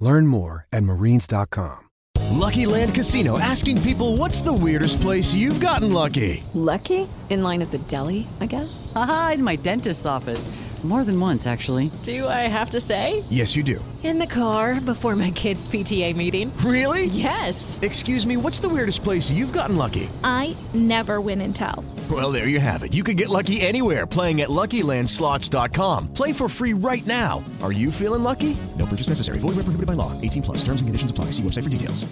Learn 0.00 0.26
more 0.26 0.66
at 0.72 0.82
marines.com. 0.84 1.88
Lucky 2.30 2.66
Land 2.66 2.94
Casino 2.94 3.38
asking 3.38 3.82
people 3.82 4.16
what's 4.16 4.42
the 4.42 4.52
weirdest 4.52 5.00
place 5.00 5.34
you've 5.34 5.60
gotten 5.60 5.92
lucky? 5.92 6.42
Lucky? 6.54 7.08
In 7.30 7.42
line 7.42 7.62
at 7.62 7.70
the 7.70 7.78
deli, 7.78 8.28
I 8.40 8.46
guess? 8.46 8.92
Aha, 8.94 9.32
in 9.34 9.42
my 9.42 9.56
dentist's 9.56 10.06
office. 10.06 10.48
More 10.84 11.02
than 11.04 11.18
once, 11.18 11.46
actually. 11.48 11.90
Do 12.04 12.28
I 12.28 12.46
have 12.46 12.70
to 12.70 12.80
say? 12.80 13.24
Yes, 13.28 13.56
you 13.56 13.64
do. 13.64 13.84
In 14.04 14.20
the 14.20 14.28
car 14.28 14.80
before 14.80 15.16
my 15.16 15.32
kids' 15.32 15.66
PTA 15.66 16.14
meeting. 16.14 16.56
Really? 16.58 17.06
Yes. 17.06 17.76
Excuse 17.82 18.24
me, 18.24 18.36
what's 18.36 18.60
the 18.60 18.68
weirdest 18.68 19.02
place 19.02 19.28
you've 19.28 19.52
gotten 19.52 19.76
lucky? 19.76 20.08
I 20.22 20.54
never 20.74 21.20
win 21.20 21.40
and 21.40 21.54
tell. 21.54 21.84
Well, 22.08 22.32
there 22.32 22.46
you 22.46 22.60
have 22.60 22.84
it. 22.84 22.94
You 22.94 23.02
can 23.02 23.16
get 23.16 23.28
lucky 23.28 23.60
anywhere 23.60 24.06
playing 24.06 24.40
at 24.40 24.48
LuckyLandSlots.com. 24.48 26.14
Play 26.14 26.32
for 26.32 26.48
free 26.48 26.72
right 26.72 27.04
now. 27.06 27.44
Are 27.60 27.72
you 27.72 27.90
feeling 27.90 28.22
lucky? 28.22 28.56
No 28.78 28.86
purchase 28.86 29.08
necessary. 29.08 29.40
Void 29.40 29.56
where 29.56 29.64
prohibited 29.64 29.86
by 29.86 29.94
law. 29.94 30.18
18 30.20 30.42
plus. 30.42 30.58
Terms 30.58 30.80
and 30.80 30.88
conditions 30.88 31.10
apply. 31.10 31.26
See 31.32 31.42
website 31.42 31.64
for 31.64 31.70
details. 31.70 32.06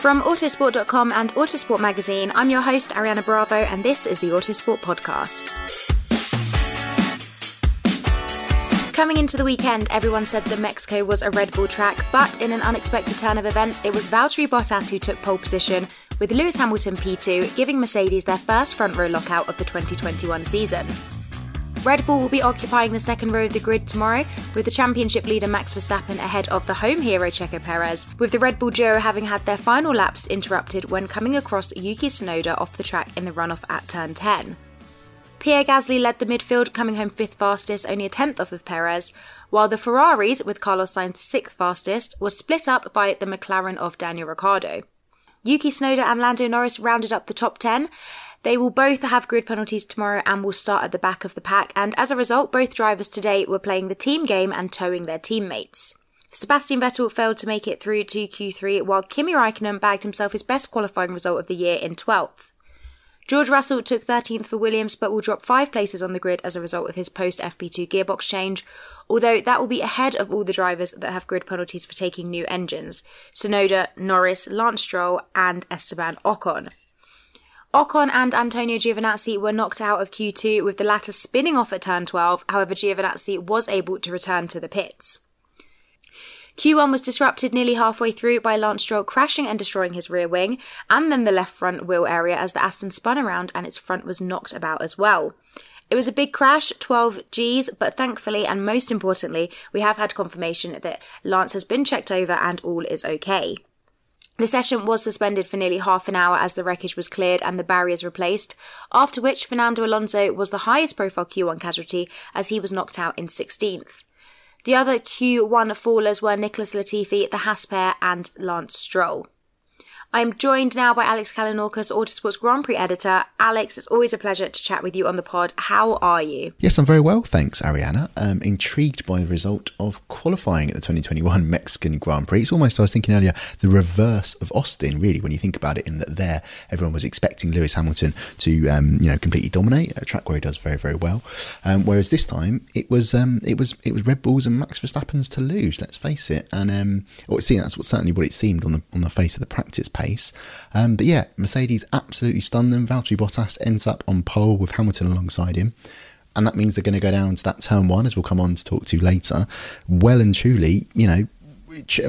From 0.00 0.22
Autosport.com 0.22 1.12
and 1.12 1.32
Autosport 1.32 1.80
Magazine, 1.80 2.30
I'm 2.34 2.50
your 2.50 2.60
host, 2.60 2.90
Ariana 2.90 3.24
Bravo, 3.24 3.54
and 3.54 3.82
this 3.82 4.04
is 4.06 4.18
the 4.18 4.28
Autosport 4.28 4.80
Podcast. 4.80 5.50
Coming 8.92 9.16
into 9.16 9.36
the 9.36 9.44
weekend, 9.44 9.88
everyone 9.90 10.24
said 10.24 10.44
that 10.44 10.60
Mexico 10.60 11.04
was 11.04 11.22
a 11.22 11.30
Red 11.30 11.52
Bull 11.52 11.66
track, 11.66 12.04
but 12.12 12.40
in 12.40 12.52
an 12.52 12.62
unexpected 12.62 13.18
turn 13.18 13.38
of 13.38 13.46
events, 13.46 13.84
it 13.84 13.92
was 13.94 14.06
Valtteri 14.06 14.46
Bottas 14.46 14.88
who 14.88 14.98
took 14.98 15.20
pole 15.22 15.36
position, 15.36 15.88
with 16.18 16.32
Lewis 16.32 16.56
Hamilton 16.56 16.96
P2, 16.96 17.56
giving 17.56 17.78
Mercedes 17.78 18.24
their 18.24 18.38
first 18.38 18.74
front 18.74 18.96
row 18.96 19.06
lockout 19.06 19.48
of 19.48 19.56
the 19.58 19.64
2021 19.64 20.44
season. 20.44 20.86
Red 21.84 22.06
Bull 22.06 22.18
will 22.18 22.30
be 22.30 22.40
occupying 22.40 22.92
the 22.92 22.98
second 22.98 23.32
row 23.32 23.44
of 23.44 23.52
the 23.52 23.60
grid 23.60 23.86
tomorrow, 23.86 24.24
with 24.54 24.64
the 24.64 24.70
championship 24.70 25.26
leader 25.26 25.46
Max 25.46 25.74
Verstappen 25.74 26.16
ahead 26.16 26.48
of 26.48 26.66
the 26.66 26.72
home 26.72 27.02
hero 27.02 27.30
Checo 27.30 27.62
Perez, 27.62 28.08
with 28.18 28.32
the 28.32 28.38
Red 28.38 28.58
Bull 28.58 28.70
duo 28.70 28.98
having 28.98 29.26
had 29.26 29.44
their 29.44 29.58
final 29.58 29.94
laps 29.94 30.26
interrupted 30.28 30.90
when 30.90 31.06
coming 31.06 31.36
across 31.36 31.76
Yuki 31.76 32.06
Tsunoda 32.06 32.58
off 32.58 32.78
the 32.78 32.82
track 32.82 33.14
in 33.18 33.26
the 33.26 33.32
runoff 33.32 33.64
at 33.68 33.86
turn 33.86 34.14
10. 34.14 34.56
Pierre 35.40 35.62
Gasly 35.64 36.00
led 36.00 36.18
the 36.20 36.24
midfield, 36.24 36.72
coming 36.72 36.94
home 36.94 37.10
fifth 37.10 37.34
fastest, 37.34 37.84
only 37.86 38.06
a 38.06 38.08
tenth 38.08 38.40
off 38.40 38.50
of 38.50 38.64
Perez, 38.64 39.12
while 39.50 39.68
the 39.68 39.76
Ferraris, 39.76 40.42
with 40.42 40.62
Carlos 40.62 40.94
Sainz 40.94 41.18
sixth 41.18 41.54
fastest, 41.54 42.14
was 42.18 42.38
split 42.38 42.66
up 42.66 42.94
by 42.94 43.12
the 43.12 43.26
McLaren 43.26 43.76
of 43.76 43.98
Daniel 43.98 44.26
Ricciardo. 44.26 44.84
Yuki 45.46 45.68
Tsunoda 45.68 45.98
and 45.98 46.18
Lando 46.18 46.48
Norris 46.48 46.80
rounded 46.80 47.12
up 47.12 47.26
the 47.26 47.34
top 47.34 47.58
10. 47.58 47.90
They 48.44 48.56
will 48.56 48.70
both 48.70 49.02
have 49.02 49.28
grid 49.28 49.44
penalties 49.44 49.84
tomorrow 49.84 50.22
and 50.24 50.42
will 50.42 50.54
start 50.54 50.84
at 50.84 50.92
the 50.92 50.98
back 50.98 51.22
of 51.22 51.34
the 51.34 51.42
pack, 51.42 51.70
and 51.76 51.94
as 51.98 52.10
a 52.10 52.16
result, 52.16 52.50
both 52.50 52.74
drivers 52.74 53.10
today 53.10 53.44
were 53.44 53.58
playing 53.58 53.88
the 53.88 53.94
team 53.94 54.24
game 54.24 54.52
and 54.52 54.72
towing 54.72 55.02
their 55.02 55.18
teammates. 55.18 55.94
Sebastian 56.32 56.80
Vettel 56.80 57.12
failed 57.12 57.36
to 57.38 57.46
make 57.46 57.68
it 57.68 57.82
through 57.82 58.04
to 58.04 58.26
Q3, 58.26 58.82
while 58.82 59.02
Kimi 59.02 59.34
Raikkonen 59.34 59.78
bagged 59.78 60.02
himself 60.02 60.32
his 60.32 60.42
best 60.42 60.70
qualifying 60.70 61.12
result 61.12 61.38
of 61.38 61.46
the 61.46 61.54
year 61.54 61.76
in 61.76 61.94
12th. 61.94 62.52
George 63.26 63.48
Russell 63.48 63.82
took 63.82 64.04
13th 64.04 64.46
for 64.46 64.58
Williams 64.58 64.96
but 64.96 65.10
will 65.10 65.20
drop 65.20 65.46
five 65.46 65.72
places 65.72 66.02
on 66.02 66.12
the 66.12 66.18
grid 66.18 66.42
as 66.44 66.56
a 66.56 66.60
result 66.60 66.90
of 66.90 66.94
his 66.94 67.08
post 67.08 67.38
FP2 67.38 67.88
gearbox 67.88 68.20
change, 68.20 68.64
although 69.08 69.40
that 69.40 69.60
will 69.60 69.66
be 69.66 69.80
ahead 69.80 70.14
of 70.16 70.30
all 70.30 70.44
the 70.44 70.52
drivers 70.52 70.92
that 70.92 71.12
have 71.12 71.26
grid 71.26 71.46
penalties 71.46 71.84
for 71.84 71.94
taking 71.94 72.30
new 72.30 72.44
engines 72.46 73.04
Tsunoda, 73.32 73.88
Norris, 73.96 74.46
Lance 74.48 74.82
Stroll, 74.82 75.20
and 75.34 75.66
Esteban 75.70 76.16
Ocon. 76.24 76.70
Ocon 77.74 78.08
and 78.12 78.34
Antonio 78.34 78.78
Giovinazzi 78.78 79.36
were 79.36 79.52
knocked 79.52 79.80
out 79.80 80.00
of 80.00 80.12
Q2 80.12 80.64
with 80.64 80.76
the 80.76 80.84
latter 80.84 81.10
spinning 81.10 81.56
off 81.56 81.72
at 81.72 81.82
turn 81.82 82.06
12, 82.06 82.44
however, 82.48 82.74
Giovinazzi 82.74 83.38
was 83.38 83.68
able 83.68 83.98
to 83.98 84.12
return 84.12 84.46
to 84.48 84.60
the 84.60 84.68
pits. 84.68 85.18
Q1 86.56 86.92
was 86.92 87.02
disrupted 87.02 87.52
nearly 87.52 87.74
halfway 87.74 88.12
through 88.12 88.40
by 88.40 88.56
Lance 88.56 88.84
Stroll 88.84 89.02
crashing 89.02 89.48
and 89.48 89.58
destroying 89.58 89.94
his 89.94 90.08
rear 90.08 90.28
wing, 90.28 90.58
and 90.88 91.10
then 91.10 91.24
the 91.24 91.32
left 91.32 91.52
front 91.52 91.86
wheel 91.86 92.06
area 92.06 92.36
as 92.36 92.52
the 92.52 92.62
Aston 92.62 92.92
spun 92.92 93.18
around 93.18 93.50
and 93.56 93.66
its 93.66 93.76
front 93.76 94.04
was 94.04 94.20
knocked 94.20 94.52
about 94.52 94.80
as 94.80 94.96
well. 94.96 95.34
It 95.90 95.96
was 95.96 96.08
a 96.08 96.12
big 96.12 96.32
crash, 96.32 96.72
12 96.78 97.30
Gs, 97.30 97.70
but 97.78 97.96
thankfully 97.96 98.46
and 98.46 98.64
most 98.64 98.90
importantly, 98.90 99.50
we 99.72 99.80
have 99.80 99.96
had 99.96 100.14
confirmation 100.14 100.78
that 100.80 101.02
Lance 101.22 101.52
has 101.52 101.64
been 101.64 101.84
checked 101.84 102.10
over 102.10 102.32
and 102.32 102.60
all 102.62 102.84
is 102.86 103.04
okay. 103.04 103.56
The 104.36 104.48
session 104.48 104.84
was 104.84 105.04
suspended 105.04 105.46
for 105.46 105.56
nearly 105.56 105.78
half 105.78 106.08
an 106.08 106.16
hour 106.16 106.36
as 106.36 106.54
the 106.54 106.64
wreckage 106.64 106.96
was 106.96 107.06
cleared 107.06 107.40
and 107.42 107.56
the 107.56 107.62
barriers 107.62 108.02
replaced, 108.02 108.56
after 108.92 109.20
which 109.20 109.46
Fernando 109.46 109.84
Alonso 109.84 110.32
was 110.32 110.50
the 110.50 110.58
highest 110.58 110.96
profile 110.96 111.24
Q1 111.24 111.60
casualty 111.60 112.08
as 112.34 112.48
he 112.48 112.58
was 112.58 112.72
knocked 112.72 112.98
out 112.98 113.16
in 113.16 113.28
16th. 113.28 114.02
The 114.64 114.74
other 114.74 114.98
Q1 114.98 115.76
fallers 115.76 116.20
were 116.20 116.36
Nicholas 116.36 116.74
Latifi, 116.74 117.30
the 117.30 117.38
Haas 117.38 117.66
pair, 117.66 117.94
and 118.02 118.28
Lance 118.38 118.76
Stroll. 118.76 119.28
I'm 120.14 120.34
joined 120.34 120.76
now 120.76 120.94
by 120.94 121.02
Alex 121.02 121.32
Kalinauckas, 121.32 121.90
Autosports 121.90 122.38
Grand 122.38 122.62
Prix 122.62 122.76
editor. 122.76 123.24
Alex, 123.40 123.76
it's 123.76 123.88
always 123.88 124.12
a 124.12 124.18
pleasure 124.18 124.48
to 124.48 124.62
chat 124.62 124.80
with 124.80 124.94
you 124.94 125.08
on 125.08 125.16
the 125.16 125.24
pod. 125.24 125.52
How 125.58 125.94
are 125.94 126.22
you? 126.22 126.52
Yes, 126.60 126.78
I'm 126.78 126.86
very 126.86 127.00
well, 127.00 127.22
thanks, 127.22 127.60
Ariana. 127.60 128.10
Um, 128.16 128.40
intrigued 128.42 129.04
by 129.06 129.22
the 129.22 129.26
result 129.26 129.72
of 129.80 130.06
qualifying 130.06 130.68
at 130.68 130.76
the 130.76 130.80
2021 130.80 131.50
Mexican 131.50 131.98
Grand 131.98 132.28
Prix. 132.28 132.42
It's 132.42 132.52
almost, 132.52 132.78
I 132.78 132.84
was 132.84 132.92
thinking 132.92 133.12
earlier, 133.12 133.32
the 133.58 133.68
reverse 133.68 134.34
of 134.34 134.52
Austin, 134.52 135.00
really, 135.00 135.20
when 135.20 135.32
you 135.32 135.38
think 135.38 135.56
about 135.56 135.78
it, 135.78 135.88
in 135.88 135.98
that 135.98 136.14
there 136.14 136.42
everyone 136.70 136.92
was 136.92 137.02
expecting 137.02 137.50
Lewis 137.50 137.74
Hamilton 137.74 138.14
to, 138.38 138.68
um, 138.68 138.98
you 139.00 139.10
know, 139.10 139.18
completely 139.18 139.50
dominate 139.50 139.94
a 139.96 140.04
track 140.04 140.28
where 140.28 140.36
he 140.36 140.40
does 140.40 140.58
very, 140.58 140.76
very 140.76 140.94
well. 140.94 141.24
Um, 141.64 141.84
whereas 141.84 142.10
this 142.10 142.24
time 142.24 142.64
it 142.72 142.88
was, 142.88 143.14
um, 143.14 143.40
it 143.42 143.58
was, 143.58 143.74
it 143.82 143.92
was 143.92 144.06
Red 144.06 144.22
Bulls 144.22 144.46
and 144.46 144.60
Max 144.60 144.78
Verstappen's 144.78 145.28
to 145.30 145.40
lose. 145.40 145.80
Let's 145.80 145.96
face 145.96 146.30
it, 146.30 146.48
and 146.52 146.70
um, 146.70 147.40
see, 147.40 147.58
that's 147.58 147.76
what, 147.76 147.84
certainly 147.84 148.12
what 148.12 148.26
it 148.26 148.32
seemed 148.32 148.64
on 148.64 148.74
the 148.74 148.82
on 148.92 149.00
the 149.00 149.10
face 149.10 149.34
of 149.34 149.40
the 149.40 149.46
practice 149.46 149.88
page 149.88 150.03
pace. 150.04 150.32
Um, 150.72 150.96
but 150.96 151.06
yeah, 151.06 151.24
Mercedes 151.36 151.84
absolutely 151.92 152.40
stunned 152.40 152.72
them. 152.72 152.86
Valtteri 152.86 153.16
Bottas 153.16 153.58
ends 153.60 153.86
up 153.86 154.04
on 154.06 154.22
pole 154.22 154.56
with 154.56 154.72
Hamilton 154.72 155.08
alongside 155.08 155.56
him. 155.56 155.74
And 156.36 156.46
that 156.46 156.56
means 156.56 156.74
they're 156.74 156.82
going 156.82 156.94
to 156.94 157.00
go 157.00 157.12
down 157.12 157.36
to 157.36 157.42
that 157.44 157.62
turn 157.62 157.86
one, 157.88 158.06
as 158.06 158.16
we'll 158.16 158.24
come 158.24 158.40
on 158.40 158.56
to 158.56 158.64
talk 158.64 158.86
to 158.86 158.98
later. 158.98 159.46
Well 159.88 160.20
and 160.20 160.34
truly, 160.34 160.88
you 160.94 161.06
know, 161.06 161.28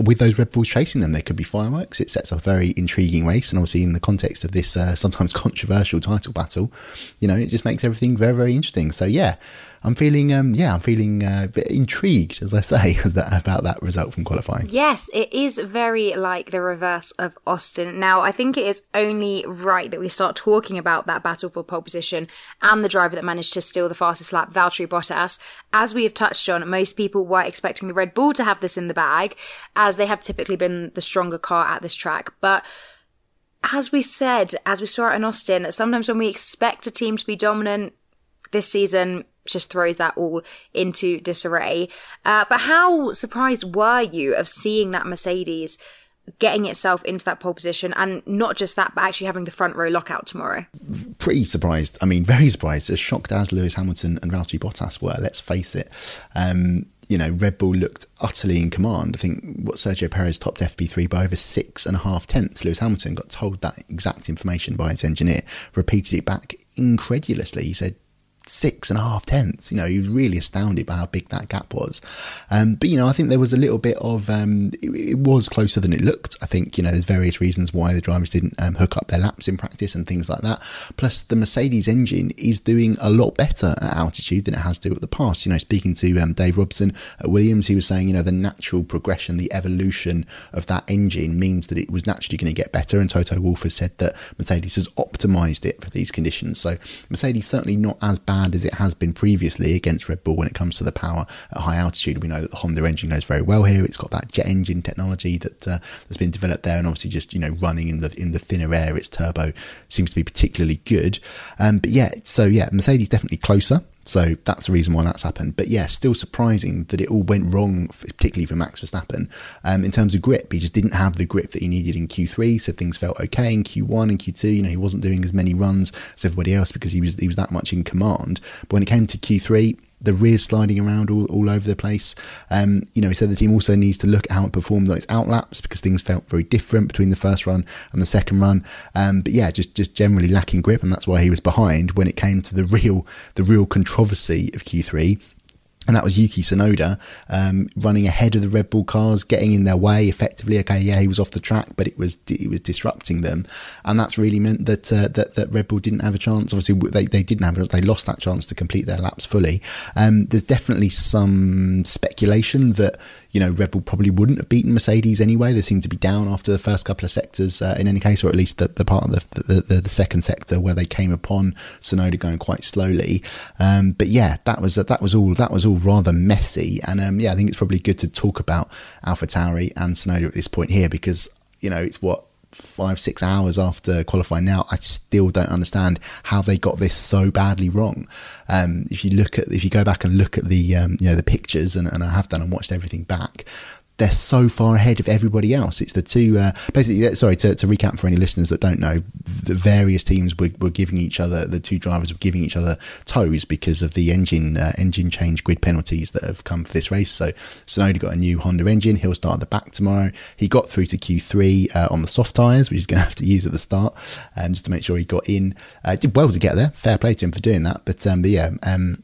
with 0.03 0.19
those 0.19 0.37
Red 0.37 0.51
Bulls 0.51 0.67
chasing 0.67 1.01
them, 1.01 1.11
there 1.11 1.21
could 1.21 1.35
be 1.35 1.43
fireworks. 1.43 1.99
It 1.99 2.11
sets 2.11 2.31
up 2.31 2.39
a 2.39 2.41
very 2.41 2.73
intriguing 2.77 3.25
race, 3.25 3.51
and 3.51 3.59
obviously 3.59 3.83
in 3.83 3.93
the 3.93 3.99
context 3.99 4.43
of 4.43 4.51
this 4.51 4.75
uh, 4.77 4.95
sometimes 4.95 5.33
controversial 5.45 5.99
title 5.99 6.33
battle, 6.33 6.71
you 7.19 7.27
know, 7.27 7.35
it 7.35 7.47
just 7.47 7.65
makes 7.65 7.83
everything 7.83 8.17
very, 8.17 8.33
very 8.33 8.55
interesting. 8.55 8.91
So 8.91 9.05
yeah, 9.05 9.35
I'm 9.85 9.93
feeling, 9.93 10.33
um, 10.33 10.55
yeah, 10.55 10.73
I'm 10.73 10.79
feeling 10.79 11.23
uh, 11.23 11.47
intrigued, 11.67 12.41
as 12.41 12.55
I 12.55 12.61
say, 12.61 12.97
about 13.05 13.63
that 13.63 13.79
result 13.83 14.15
from 14.15 14.23
qualifying. 14.23 14.67
Yes, 14.67 15.09
it 15.13 15.31
is 15.31 15.59
very 15.59 16.15
like 16.15 16.49
the 16.49 16.59
reverse 16.59 17.11
of 17.11 17.37
Austin. 17.45 17.99
Now, 17.99 18.21
I 18.21 18.31
think 18.31 18.57
it 18.57 18.65
is 18.65 18.81
only 18.95 19.45
right 19.47 19.91
that 19.91 19.99
we 19.99 20.09
start 20.09 20.35
talking 20.35 20.79
about 20.79 21.05
that 21.05 21.21
battle 21.21 21.51
for 21.51 21.63
pole 21.63 21.83
position 21.83 22.27
and 22.63 22.83
the 22.83 22.89
driver 22.89 23.15
that 23.15 23.23
managed 23.23 23.53
to 23.53 23.61
steal 23.61 23.87
the 23.87 23.93
fastest 23.93 24.33
lap, 24.33 24.51
Valtteri 24.51 24.87
Bottas. 24.87 25.39
As 25.71 25.93
we 25.93 26.03
have 26.03 26.15
touched 26.15 26.49
on, 26.49 26.67
most 26.67 26.97
people 26.97 27.27
were 27.27 27.43
expecting 27.43 27.87
the 27.87 27.93
Red 27.93 28.15
Bull 28.15 28.33
to 28.33 28.43
have 28.43 28.61
this 28.61 28.77
in 28.77 28.87
the 28.87 28.93
bag, 28.95 29.35
as 29.75 29.97
they 29.97 30.07
have 30.07 30.21
typically 30.21 30.55
been 30.55 30.91
the 30.95 31.01
stronger 31.01 31.37
car 31.37 31.67
at 31.67 31.83
this 31.83 31.95
track. 31.95 32.33
But 32.41 32.65
as 33.71 33.91
we 33.91 34.01
said, 34.01 34.55
as 34.65 34.81
we 34.81 34.87
saw 34.87 35.11
it 35.11 35.15
in 35.15 35.23
Austin, 35.23 35.71
sometimes 35.71 36.07
when 36.07 36.17
we 36.17 36.27
expect 36.27 36.87
a 36.87 36.91
team 36.91 37.17
to 37.17 37.25
be 37.25 37.35
dominant 37.35 37.93
this 38.55 38.67
season, 38.67 39.25
just 39.45 39.69
throws 39.69 39.97
that 39.97 40.17
all 40.17 40.41
into 40.73 41.19
disarray. 41.19 41.87
Uh, 42.23 42.45
but 42.49 42.61
how 42.61 43.11
surprised 43.11 43.75
were 43.75 44.01
you 44.01 44.33
of 44.35 44.47
seeing 44.47 44.91
that 44.91 45.05
Mercedes 45.05 45.77
getting 46.39 46.65
itself 46.65 47.03
into 47.03 47.23
that 47.25 47.39
pole 47.39 47.53
position 47.53 47.93
and 47.95 48.25
not 48.25 48.55
just 48.55 48.75
that, 48.75 48.93
but 48.95 49.03
actually 49.03 49.27
having 49.27 49.43
the 49.43 49.51
front 49.51 49.75
row 49.75 49.89
lockout 49.89 50.25
tomorrow? 50.25 50.65
Pretty 51.19 51.45
surprised. 51.45 51.97
I 52.01 52.05
mean, 52.05 52.23
very 52.25 52.49
surprised. 52.49 52.89
As 52.89 52.99
shocked 52.99 53.31
as 53.31 53.51
Lewis 53.51 53.75
Hamilton 53.75 54.19
and 54.21 54.31
Valtteri 54.31 54.59
Bottas 54.59 55.01
were, 55.01 55.15
let's 55.19 55.39
face 55.39 55.75
it. 55.75 55.89
Um, 56.33 56.87
you 57.07 57.19
know, 57.19 57.29
Red 57.37 57.59
Bull 57.59 57.75
looked 57.75 58.07
utterly 58.19 58.59
in 58.59 58.71
command. 58.71 59.15
I 59.15 59.19
think 59.19 59.59
what 59.59 59.75
Sergio 59.75 60.09
Perez 60.09 60.39
topped 60.39 60.61
FP3 60.61 61.07
by 61.07 61.23
over 61.25 61.35
six 61.35 61.85
and 61.85 61.95
a 61.95 61.99
half 61.99 62.25
tenths. 62.25 62.65
Lewis 62.65 62.79
Hamilton 62.79 63.13
got 63.13 63.29
told 63.29 63.61
that 63.61 63.77
exact 63.89 64.27
information 64.27 64.75
by 64.75 64.89
his 64.89 65.03
engineer, 65.03 65.41
repeated 65.75 66.17
it 66.17 66.25
back 66.25 66.55
incredulously. 66.75 67.63
He 67.63 67.73
said, 67.73 67.95
six 68.47 68.89
and 68.89 68.99
a 68.99 69.01
half 69.01 69.25
tenths. 69.25 69.71
You 69.71 69.77
know, 69.77 69.85
he 69.85 69.97
was 69.97 70.07
really 70.07 70.37
astounded 70.37 70.85
by 70.85 70.95
how 70.95 71.05
big 71.07 71.29
that 71.29 71.49
gap 71.49 71.73
was. 71.73 72.01
Um, 72.51 72.75
but, 72.75 72.89
you 72.89 72.97
know, 72.97 73.07
I 73.07 73.11
think 73.11 73.29
there 73.29 73.39
was 73.39 73.53
a 73.53 73.57
little 73.57 73.77
bit 73.77 73.97
of, 73.97 74.29
um, 74.29 74.71
it, 74.81 74.89
it, 74.89 75.17
was 75.17 75.49
closer 75.49 75.79
than 75.79 75.93
it 75.93 76.01
looked. 76.01 76.37
I 76.41 76.45
think, 76.45 76.77
you 76.77 76.83
know, 76.83 76.91
there's 76.91 77.03
various 77.03 77.41
reasons 77.41 77.73
why 77.73 77.93
the 77.93 78.01
drivers 78.01 78.29
didn't 78.29 78.55
um, 78.59 78.75
hook 78.75 78.97
up 78.97 79.07
their 79.07 79.19
laps 79.19 79.47
in 79.47 79.57
practice 79.57 79.95
and 79.95 80.05
things 80.07 80.29
like 80.29 80.41
that. 80.41 80.61
Plus, 80.97 81.21
the 81.21 81.35
Mercedes 81.35 81.87
engine 81.87 82.31
is 82.37 82.59
doing 82.59 82.97
a 82.99 83.09
lot 83.09 83.35
better 83.35 83.75
at 83.81 83.95
altitude 83.95 84.45
than 84.45 84.53
it 84.53 84.59
has 84.59 84.77
to 84.79 84.91
at 84.91 85.01
the 85.01 85.07
past. 85.07 85.45
You 85.45 85.51
know, 85.51 85.57
speaking 85.57 85.95
to 85.95 86.19
um, 86.19 86.33
Dave 86.33 86.57
Robson 86.57 86.93
at 87.19 87.29
Williams, 87.29 87.67
he 87.67 87.75
was 87.75 87.85
saying, 87.85 88.07
you 88.07 88.13
know, 88.13 88.21
the 88.21 88.31
natural 88.31 88.83
progression, 88.83 89.37
the 89.37 89.51
evolution 89.53 90.25
of 90.53 90.67
that 90.67 90.83
engine 90.87 91.39
means 91.39 91.67
that 91.67 91.77
it 91.77 91.89
was 91.89 92.05
naturally 92.05 92.37
going 92.37 92.53
to 92.53 92.61
get 92.61 92.71
better. 92.71 92.99
And 92.99 93.09
Toto 93.09 93.39
Wolff 93.39 93.63
has 93.63 93.75
said 93.75 93.97
that 93.97 94.15
Mercedes 94.37 94.75
has 94.75 94.87
optimized 94.89 95.65
it 95.65 95.83
for 95.83 95.89
these 95.89 96.11
conditions. 96.11 96.59
So 96.59 96.77
Mercedes 97.09 97.47
certainly 97.47 97.77
not 97.77 97.97
as 98.01 98.19
bad 98.19 98.34
bad 98.35 98.55
as 98.55 98.65
it 98.65 98.73
has 98.75 98.93
been 98.93 99.13
previously 99.13 99.75
against 99.75 100.09
Red 100.09 100.23
Bull 100.23 100.35
when 100.35 100.47
it 100.47 100.53
comes 100.53 100.77
to 100.77 100.83
the 100.83 100.91
power 100.91 101.25
at 101.51 101.61
high 101.61 101.77
altitude. 101.77 102.21
We 102.21 102.27
know 102.27 102.41
that 102.41 102.51
the 102.51 102.57
Honda 102.57 102.85
engine 102.85 103.09
goes 103.09 103.23
very 103.23 103.41
well 103.41 103.63
here. 103.63 103.85
It's 103.85 103.97
got 103.97 104.11
that 104.11 104.31
jet 104.31 104.47
engine 104.47 104.81
technology 104.81 105.37
that 105.37 105.67
uh, 105.67 105.79
that's 106.07 106.17
been 106.17 106.31
developed 106.31 106.63
there, 106.63 106.77
and 106.77 106.87
obviously 106.87 107.09
just 107.09 107.33
you 107.33 107.39
know 107.39 107.55
running 107.61 107.87
in 107.87 108.01
the 108.01 108.13
in 108.19 108.31
the 108.31 108.39
thinner 108.39 108.73
air, 108.73 108.97
its 108.97 109.07
turbo 109.07 109.53
seems 109.89 110.09
to 110.09 110.15
be 110.15 110.23
particularly 110.23 110.81
good. 110.85 111.19
Um, 111.59 111.79
but 111.79 111.89
yeah, 111.89 112.11
so 112.23 112.45
yeah, 112.45 112.69
Mercedes 112.71 113.09
definitely 113.09 113.37
closer. 113.37 113.81
So 114.05 114.35
that's 114.43 114.67
the 114.67 114.73
reason 114.73 114.93
why 114.93 115.03
that's 115.03 115.23
happened. 115.23 115.55
But 115.55 115.67
yeah, 115.67 115.87
still 115.87 116.13
surprising 116.13 116.85
that 116.85 117.01
it 117.01 117.09
all 117.09 117.23
went 117.23 117.53
wrong, 117.53 117.87
particularly 117.87 118.45
for 118.45 118.55
Max 118.55 118.79
Verstappen. 118.79 119.29
Um, 119.63 119.83
in 119.83 119.91
terms 119.91 120.13
of 120.13 120.21
grip, 120.21 120.53
he 120.53 120.59
just 120.59 120.73
didn't 120.73 120.93
have 120.93 121.15
the 121.15 121.25
grip 121.25 121.49
that 121.49 121.61
he 121.61 121.67
needed 121.67 121.95
in 121.95 122.07
Q3. 122.07 122.61
So 122.61 122.71
things 122.71 122.97
felt 122.97 123.19
okay 123.19 123.53
in 123.53 123.63
Q1 123.63 124.09
and 124.09 124.19
Q2. 124.19 124.55
You 124.55 124.61
know, 124.61 124.69
he 124.69 124.77
wasn't 124.77 125.03
doing 125.03 125.23
as 125.23 125.33
many 125.33 125.53
runs 125.53 125.91
as 126.15 126.23
everybody 126.23 126.53
else 126.53 126.71
because 126.71 126.91
he 126.91 127.01
was 127.01 127.15
he 127.15 127.27
was 127.27 127.35
that 127.35 127.51
much 127.51 127.73
in 127.73 127.83
command. 127.83 128.41
But 128.61 128.73
when 128.73 128.83
it 128.83 128.87
came 128.87 129.07
to 129.07 129.17
Q3, 129.17 129.77
the 130.05 130.13
rear 130.13 130.37
sliding 130.37 130.79
around 130.79 131.09
all, 131.09 131.25
all 131.25 131.49
over 131.49 131.67
the 131.67 131.75
place. 131.75 132.15
Um, 132.49 132.87
you 132.93 133.01
know, 133.01 133.09
he 133.09 133.13
said 133.13 133.29
the 133.29 133.35
team 133.35 133.53
also 133.53 133.75
needs 133.75 133.97
to 133.99 134.07
look 134.07 134.25
at 134.29 134.31
how 134.31 134.45
it 134.45 134.53
performed 134.53 134.89
on 134.89 134.97
its 134.97 135.05
outlaps 135.09 135.61
because 135.61 135.81
things 135.81 136.01
felt 136.01 136.29
very 136.29 136.43
different 136.43 136.87
between 136.87 137.09
the 137.09 137.15
first 137.15 137.45
run 137.45 137.65
and 137.91 138.01
the 138.01 138.05
second 138.05 138.39
run. 138.39 138.63
Um, 138.93 139.21
but 139.21 139.33
yeah, 139.33 139.51
just 139.51 139.75
just 139.75 139.95
generally 139.95 140.27
lacking 140.27 140.61
grip, 140.61 140.83
and 140.83 140.91
that's 140.91 141.07
why 141.07 141.21
he 141.21 141.29
was 141.29 141.39
behind 141.39 141.91
when 141.91 142.07
it 142.07 142.15
came 142.15 142.41
to 142.43 142.55
the 142.55 142.65
real 142.65 143.05
the 143.35 143.43
real 143.43 143.65
controversy 143.65 144.51
of 144.53 144.63
Q3 144.63 145.19
and 145.87 145.95
that 145.95 146.03
was 146.03 146.17
Yuki 146.17 146.41
Tsunoda 146.41 146.99
um, 147.29 147.69
running 147.75 148.07
ahead 148.07 148.35
of 148.35 148.41
the 148.41 148.49
Red 148.49 148.69
Bull 148.69 148.83
cars, 148.83 149.23
getting 149.23 149.51
in 149.51 149.63
their 149.63 149.77
way 149.77 150.07
effectively. 150.07 150.59
Okay, 150.59 150.79
yeah, 150.79 150.99
he 150.99 151.07
was 151.07 151.19
off 151.19 151.31
the 151.31 151.39
track, 151.39 151.69
but 151.75 151.87
it 151.87 151.97
was 151.97 152.17
it 152.27 152.49
was 152.49 152.59
disrupting 152.59 153.21
them, 153.21 153.45
and 153.83 153.99
that's 153.99 154.17
really 154.17 154.39
meant 154.39 154.65
that 154.65 154.91
uh, 154.91 155.07
that, 155.09 155.35
that 155.35 155.51
Red 155.51 155.67
Bull 155.67 155.79
didn't 155.79 156.01
have 156.01 156.15
a 156.15 156.19
chance. 156.19 156.53
Obviously, 156.53 156.75
they, 156.89 157.05
they 157.05 157.23
didn't 157.23 157.43
have 157.43 157.55
they 157.69 157.81
lost 157.81 158.05
that 158.05 158.19
chance 158.19 158.45
to 158.47 158.55
complete 158.55 158.85
their 158.85 158.97
laps 158.97 159.25
fully. 159.25 159.61
Um, 159.95 160.25
there's 160.25 160.41
definitely 160.41 160.89
some 160.89 161.85
speculation 161.85 162.73
that 162.73 162.99
you 163.35 163.41
know, 163.41 163.49
Red 163.49 163.71
Bull 163.71 163.81
probably 163.81 164.09
wouldn't 164.09 164.37
have 164.37 164.47
beaten 164.47 164.73
Mercedes 164.73 165.19
anyway. 165.19 165.51
They 165.51 165.59
seemed 165.59 165.83
to 165.83 165.89
be 165.89 165.97
down 165.97 166.29
after 166.29 166.53
the 166.53 166.57
first 166.57 166.85
couple 166.85 167.03
of 167.03 167.11
sectors 167.11 167.61
uh, 167.61 167.75
in 167.77 167.85
any 167.85 167.99
case, 167.99 168.23
or 168.23 168.29
at 168.29 168.35
least 168.35 168.59
the, 168.59 168.69
the 168.69 168.85
part 168.85 169.03
of 169.03 169.11
the, 169.11 169.41
the, 169.41 169.61
the, 169.61 169.81
the, 169.81 169.89
second 169.89 170.23
sector 170.23 170.57
where 170.57 170.73
they 170.73 170.85
came 170.85 171.11
upon 171.11 171.53
Tsunoda 171.81 172.17
going 172.17 172.37
quite 172.37 172.63
slowly. 172.63 173.21
Um, 173.59 173.91
but 173.91 174.07
yeah, 174.07 174.37
that 174.45 174.61
was 174.61 174.75
that 174.75 175.01
was 175.01 175.13
all 175.13 175.33
that 175.33 175.51
was 175.51 175.65
all 175.65 175.74
rather 175.75 176.13
messy. 176.13 176.79
And 176.87 176.99
um, 176.99 177.19
yeah, 177.19 177.33
I 177.33 177.35
think 177.35 177.49
it's 177.49 177.57
probably 177.57 177.79
good 177.79 177.97
to 177.99 178.07
talk 178.07 178.39
about 178.39 178.69
Alpha 179.05 179.27
Tauri 179.27 179.71
and 179.75 179.95
Tsunoda 179.95 180.27
at 180.27 180.33
this 180.33 180.47
point 180.47 180.69
here 180.69 180.89
because 180.89 181.29
you 181.61 181.69
know 181.69 181.81
it's 181.81 182.01
what 182.01 182.25
five, 182.55 182.99
six 182.99 183.21
hours 183.21 183.59
after 183.59 184.03
qualifying 184.03 184.45
now, 184.45 184.65
I 184.71 184.77
still 184.77 185.29
don't 185.29 185.49
understand 185.49 185.99
how 186.23 186.41
they 186.41 186.57
got 186.57 186.79
this 186.79 186.95
so 186.95 187.29
badly 187.29 187.69
wrong. 187.69 188.07
Um, 188.47 188.85
if 188.89 189.03
you 189.03 189.11
look 189.11 189.37
at, 189.37 189.49
if 189.49 189.63
you 189.63 189.69
go 189.69 189.83
back 189.83 190.03
and 190.03 190.17
look 190.17 190.37
at 190.37 190.45
the, 190.45 190.75
um, 190.75 190.97
you 190.99 191.09
know, 191.09 191.15
the 191.15 191.23
pictures, 191.23 191.75
and, 191.75 191.87
and 191.87 192.03
I 192.03 192.09
have 192.09 192.29
done 192.29 192.41
and 192.41 192.51
watched 192.51 192.71
everything 192.71 193.03
back, 193.03 193.45
they're 193.97 194.11
so 194.11 194.49
far 194.49 194.75
ahead 194.75 194.99
of 194.99 195.07
everybody 195.07 195.53
else. 195.53 195.79
It's 195.81 195.93
the 195.93 196.01
two, 196.01 196.37
uh, 196.37 196.51
basically, 196.73 197.15
sorry, 197.15 197.35
to, 197.37 197.55
to, 197.55 197.67
recap 197.67 197.97
for 197.97 198.07
any 198.07 198.17
listeners 198.17 198.49
that 198.49 198.59
don't 198.59 198.79
know, 198.79 199.01
the 199.23 199.55
various 199.55 200.03
teams 200.03 200.37
were, 200.37 200.49
were, 200.59 200.69
giving 200.69 200.97
each 200.97 201.19
other, 201.19 201.45
the 201.45 201.59
two 201.59 201.79
drivers 201.79 202.11
were 202.11 202.19
giving 202.19 202.43
each 202.43 202.57
other 202.57 202.77
tows 203.05 203.45
because 203.45 203.81
of 203.81 203.93
the 203.93 204.11
engine 204.11 204.57
uh, 204.57 204.73
engine 204.77 205.09
change 205.09 205.43
grid 205.43 205.61
penalties 205.61 206.11
that 206.11 206.23
have 206.23 206.43
come 206.43 206.65
for 206.65 206.73
this 206.73 206.91
race. 206.91 207.09
So 207.09 207.31
Tsunoda 207.65 207.99
got 207.99 208.13
a 208.13 208.17
new 208.17 208.39
Honda 208.39 208.67
engine. 208.67 208.97
He'll 208.97 209.15
start 209.15 209.35
at 209.35 209.39
the 209.39 209.45
back 209.45 209.71
tomorrow. 209.71 210.11
He 210.35 210.47
got 210.47 210.69
through 210.69 210.87
to 210.87 210.97
Q3 210.97 211.75
uh, 211.75 211.87
on 211.89 212.01
the 212.01 212.07
soft 212.07 212.35
tyres, 212.35 212.69
which 212.69 212.77
he's 212.77 212.87
going 212.87 212.99
to 213.01 213.05
have 213.05 213.15
to 213.15 213.25
use 213.25 213.45
at 213.45 213.51
the 213.51 213.59
start 213.59 213.95
um, 214.35 214.51
just 214.51 214.65
to 214.65 214.71
make 214.71 214.83
sure 214.83 214.97
he 214.97 215.05
got 215.05 215.27
in. 215.29 215.55
Uh, 215.83 215.95
did 215.95 216.15
well 216.15 216.29
to 216.29 216.39
get 216.39 216.55
there. 216.55 216.71
Fair 216.71 216.97
play 216.97 217.13
to 217.13 217.25
him 217.25 217.31
for 217.31 217.39
doing 217.39 217.63
that. 217.63 217.81
But, 217.85 218.05
um, 218.05 218.21
but 218.21 218.31
yeah, 218.31 218.51
um, 218.63 219.01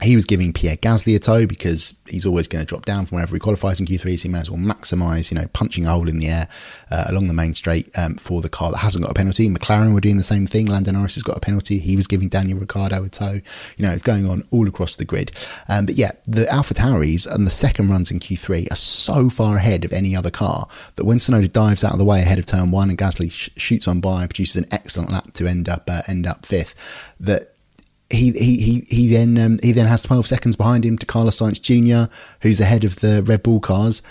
he 0.00 0.14
was 0.14 0.24
giving 0.24 0.52
Pierre 0.52 0.76
Gasly 0.76 1.16
a 1.16 1.18
tow 1.18 1.46
because 1.46 1.94
he's 2.08 2.24
always 2.24 2.46
going 2.46 2.64
to 2.64 2.68
drop 2.68 2.84
down 2.84 3.06
from 3.06 3.16
wherever 3.16 3.34
he 3.34 3.40
qualifies 3.40 3.80
in 3.80 3.86
Q3, 3.86 4.16
so 4.16 4.22
he 4.22 4.28
may 4.28 4.38
as 4.38 4.50
well 4.50 4.60
maximise, 4.60 5.30
you 5.30 5.36
know, 5.36 5.48
punching 5.52 5.86
a 5.86 5.90
hole 5.90 6.08
in 6.08 6.18
the 6.18 6.28
air 6.28 6.48
uh, 6.90 7.04
along 7.08 7.26
the 7.26 7.34
main 7.34 7.52
straight 7.54 7.90
um, 7.98 8.14
for 8.14 8.40
the 8.40 8.48
car 8.48 8.70
that 8.70 8.78
hasn't 8.78 9.04
got 9.04 9.10
a 9.10 9.14
penalty. 9.14 9.48
McLaren 9.48 9.94
were 9.94 10.00
doing 10.00 10.16
the 10.16 10.22
same 10.22 10.46
thing. 10.46 10.66
Lando 10.66 10.92
Norris 10.92 11.14
has 11.14 11.24
got 11.24 11.36
a 11.36 11.40
penalty. 11.40 11.78
He 11.78 11.96
was 11.96 12.06
giving 12.06 12.28
Daniel 12.28 12.58
Ricciardo 12.58 13.02
a 13.02 13.08
tow. 13.08 13.40
You 13.76 13.86
know, 13.86 13.90
it's 13.90 14.02
going 14.02 14.28
on 14.28 14.46
all 14.52 14.68
across 14.68 14.94
the 14.94 15.04
grid. 15.04 15.32
Um, 15.68 15.86
but 15.86 15.96
yeah, 15.96 16.12
the 16.26 16.48
Alpha 16.48 16.74
Tauris 16.74 17.26
and 17.26 17.44
the 17.44 17.50
second 17.50 17.88
runs 17.90 18.12
in 18.12 18.20
Q3 18.20 18.70
are 18.70 18.76
so 18.76 19.28
far 19.28 19.56
ahead 19.56 19.84
of 19.84 19.92
any 19.92 20.14
other 20.14 20.30
car 20.30 20.68
that 20.94 21.04
when 21.06 21.18
Tsunoda 21.18 21.50
dives 21.50 21.82
out 21.82 21.92
of 21.92 21.98
the 21.98 22.04
way 22.04 22.20
ahead 22.20 22.38
of 22.38 22.46
turn 22.46 22.70
one 22.70 22.88
and 22.88 22.98
Gasly 22.98 23.32
sh- 23.32 23.50
shoots 23.56 23.88
on 23.88 24.00
by, 24.00 24.26
produces 24.26 24.56
an 24.56 24.66
excellent 24.70 25.10
lap 25.10 25.32
to 25.34 25.48
end 25.48 25.68
up 25.68 25.90
uh, 25.90 26.02
end 26.06 26.24
up 26.24 26.46
fifth, 26.46 26.76
that 27.18 27.54
he 28.10 28.32
he 28.32 28.58
he 28.58 28.84
he 28.88 29.12
then 29.12 29.36
um, 29.38 29.58
he 29.62 29.72
then 29.72 29.86
has 29.86 30.02
12 30.02 30.26
seconds 30.26 30.56
behind 30.56 30.84
him 30.84 30.96
to 30.98 31.06
Carlos 31.06 31.38
Sainz 31.38 31.60
Jr., 31.60 32.12
who's 32.40 32.60
ahead 32.60 32.84
of 32.84 32.96
the 33.00 33.22
Red 33.22 33.42
Bull 33.42 33.60
cars. 33.60 34.02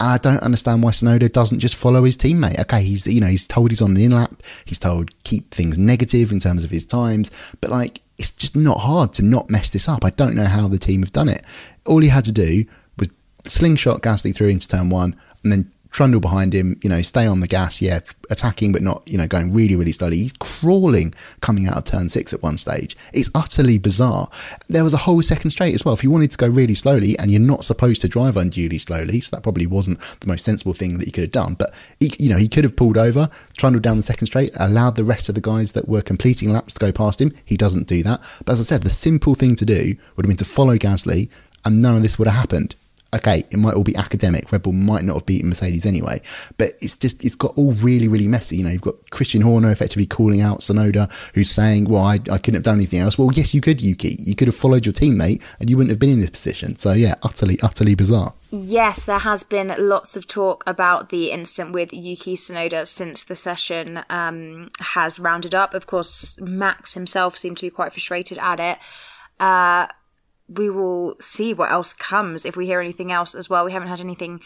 And 0.00 0.10
I 0.10 0.18
don't 0.18 0.42
understand 0.42 0.82
why 0.82 0.92
Tsunoda 0.92 1.32
doesn't 1.32 1.58
just 1.58 1.74
follow 1.74 2.04
his 2.04 2.16
teammate. 2.16 2.60
Okay, 2.60 2.82
he's 2.82 3.06
you 3.06 3.20
know 3.20 3.26
he's 3.26 3.48
told 3.48 3.70
he's 3.70 3.82
on 3.82 3.92
an 3.92 4.02
in 4.02 4.10
lap. 4.12 4.42
He's 4.64 4.78
told 4.78 5.22
keep 5.24 5.50
things 5.50 5.78
negative 5.78 6.30
in 6.30 6.40
terms 6.40 6.62
of 6.62 6.70
his 6.70 6.84
times, 6.84 7.30
but 7.60 7.70
like 7.70 8.02
it's 8.18 8.30
just 8.30 8.54
not 8.54 8.78
hard 8.78 9.12
to 9.14 9.22
not 9.22 9.48
mess 9.48 9.70
this 9.70 9.88
up. 9.88 10.04
I 10.04 10.10
don't 10.10 10.34
know 10.34 10.44
how 10.44 10.68
the 10.68 10.78
team 10.78 11.00
have 11.02 11.12
done 11.12 11.28
it. 11.28 11.44
All 11.86 12.00
he 12.00 12.08
had 12.08 12.24
to 12.26 12.32
do 12.32 12.64
was 12.98 13.08
slingshot 13.44 14.02
Gasly 14.02 14.34
through 14.34 14.48
into 14.48 14.68
turn 14.68 14.90
one, 14.90 15.16
and 15.42 15.52
then 15.52 15.72
trundle 15.90 16.20
behind 16.20 16.54
him, 16.54 16.78
you 16.82 16.88
know, 16.88 17.02
stay 17.02 17.26
on 17.26 17.40
the 17.40 17.46
gas, 17.46 17.80
yeah, 17.80 18.00
attacking 18.30 18.72
but 18.72 18.82
not, 18.82 19.02
you 19.06 19.16
know, 19.16 19.26
going 19.26 19.52
really, 19.52 19.74
really 19.74 19.92
slowly. 19.92 20.18
He's 20.18 20.32
crawling 20.38 21.14
coming 21.40 21.66
out 21.66 21.76
of 21.76 21.84
turn 21.84 22.08
six 22.08 22.32
at 22.32 22.42
one 22.42 22.58
stage. 22.58 22.96
It's 23.12 23.30
utterly 23.34 23.78
bizarre. 23.78 24.28
There 24.68 24.84
was 24.84 24.94
a 24.94 24.98
whole 24.98 25.22
second 25.22 25.50
straight 25.50 25.74
as 25.74 25.84
well. 25.84 25.94
If 25.94 26.04
you 26.04 26.10
wanted 26.10 26.30
to 26.32 26.38
go 26.38 26.46
really 26.46 26.74
slowly 26.74 27.18
and 27.18 27.30
you're 27.30 27.40
not 27.40 27.64
supposed 27.64 28.00
to 28.02 28.08
drive 28.08 28.36
unduly 28.36 28.78
slowly, 28.78 29.20
so 29.20 29.34
that 29.36 29.42
probably 29.42 29.66
wasn't 29.66 30.00
the 30.20 30.26
most 30.26 30.44
sensible 30.44 30.74
thing 30.74 30.98
that 30.98 31.06
you 31.06 31.12
could 31.12 31.24
have 31.24 31.32
done. 31.32 31.54
But, 31.54 31.72
he, 32.00 32.14
you 32.18 32.28
know, 32.28 32.38
he 32.38 32.48
could 32.48 32.64
have 32.64 32.76
pulled 32.76 32.98
over, 32.98 33.30
trundled 33.56 33.82
down 33.82 33.96
the 33.96 34.02
second 34.02 34.26
straight, 34.26 34.52
allowed 34.56 34.96
the 34.96 35.04
rest 35.04 35.28
of 35.28 35.34
the 35.34 35.40
guys 35.40 35.72
that 35.72 35.88
were 35.88 36.02
completing 36.02 36.50
laps 36.50 36.74
to 36.74 36.80
go 36.80 36.92
past 36.92 37.20
him. 37.20 37.32
He 37.44 37.56
doesn't 37.56 37.86
do 37.86 38.02
that. 38.02 38.20
But 38.44 38.52
as 38.52 38.60
I 38.60 38.64
said, 38.64 38.82
the 38.82 38.90
simple 38.90 39.34
thing 39.34 39.56
to 39.56 39.64
do 39.64 39.96
would 40.16 40.24
have 40.24 40.28
been 40.28 40.36
to 40.36 40.44
follow 40.44 40.76
Gasly 40.76 41.28
and 41.64 41.82
none 41.82 41.96
of 41.96 42.02
this 42.02 42.18
would 42.18 42.28
have 42.28 42.36
happened 42.36 42.76
okay, 43.14 43.44
it 43.50 43.56
might 43.56 43.74
all 43.74 43.84
be 43.84 43.96
academic. 43.96 44.50
Red 44.52 44.62
Bull 44.62 44.72
might 44.72 45.04
not 45.04 45.14
have 45.14 45.26
beaten 45.26 45.48
Mercedes 45.48 45.86
anyway, 45.86 46.20
but 46.56 46.74
it's 46.80 46.96
just 46.96 47.24
it's 47.24 47.34
got 47.34 47.56
all 47.56 47.72
really 47.72 48.08
really 48.08 48.28
messy. 48.28 48.56
You 48.56 48.64
know, 48.64 48.70
you've 48.70 48.82
got 48.82 49.10
Christian 49.10 49.40
Horner 49.40 49.70
effectively 49.70 50.06
calling 50.06 50.40
out 50.40 50.60
Tsunoda, 50.60 51.10
who's 51.34 51.50
saying, 51.50 51.84
"Well, 51.84 52.02
I, 52.02 52.14
I 52.14 52.38
couldn't 52.38 52.54
have 52.54 52.62
done 52.62 52.76
anything 52.76 53.00
else." 53.00 53.18
Well, 53.18 53.30
yes, 53.32 53.54
you 53.54 53.60
could, 53.60 53.80
Yuki. 53.80 54.16
You 54.20 54.34
could 54.34 54.48
have 54.48 54.56
followed 54.56 54.86
your 54.86 54.92
teammate, 54.92 55.42
and 55.60 55.70
you 55.70 55.76
wouldn't 55.76 55.90
have 55.90 55.98
been 55.98 56.10
in 56.10 56.20
this 56.20 56.30
position. 56.30 56.76
So 56.76 56.92
yeah, 56.92 57.14
utterly 57.22 57.58
utterly 57.62 57.94
bizarre. 57.94 58.34
Yes, 58.50 59.04
there 59.04 59.18
has 59.18 59.42
been 59.42 59.74
lots 59.78 60.16
of 60.16 60.26
talk 60.26 60.64
about 60.66 61.10
the 61.10 61.30
incident 61.30 61.72
with 61.72 61.92
Yuki 61.92 62.34
Tsunoda 62.34 62.86
since 62.86 63.24
the 63.24 63.36
session 63.36 64.02
um, 64.08 64.70
has 64.80 65.18
rounded 65.18 65.54
up. 65.54 65.74
Of 65.74 65.86
course, 65.86 66.40
Max 66.40 66.94
himself 66.94 67.36
seemed 67.36 67.58
to 67.58 67.66
be 67.66 67.70
quite 67.70 67.92
frustrated 67.92 68.38
at 68.38 68.58
it. 68.58 68.78
Uh, 69.38 69.86
we 70.48 70.70
will 70.70 71.16
see 71.20 71.52
what 71.52 71.70
else 71.70 71.92
comes 71.92 72.44
if 72.44 72.56
we 72.56 72.66
hear 72.66 72.80
anything 72.80 73.12
else 73.12 73.34
as 73.34 73.50
well. 73.50 73.64
We 73.64 73.72
haven't 73.72 73.88
had 73.88 74.00
anything 74.00 74.40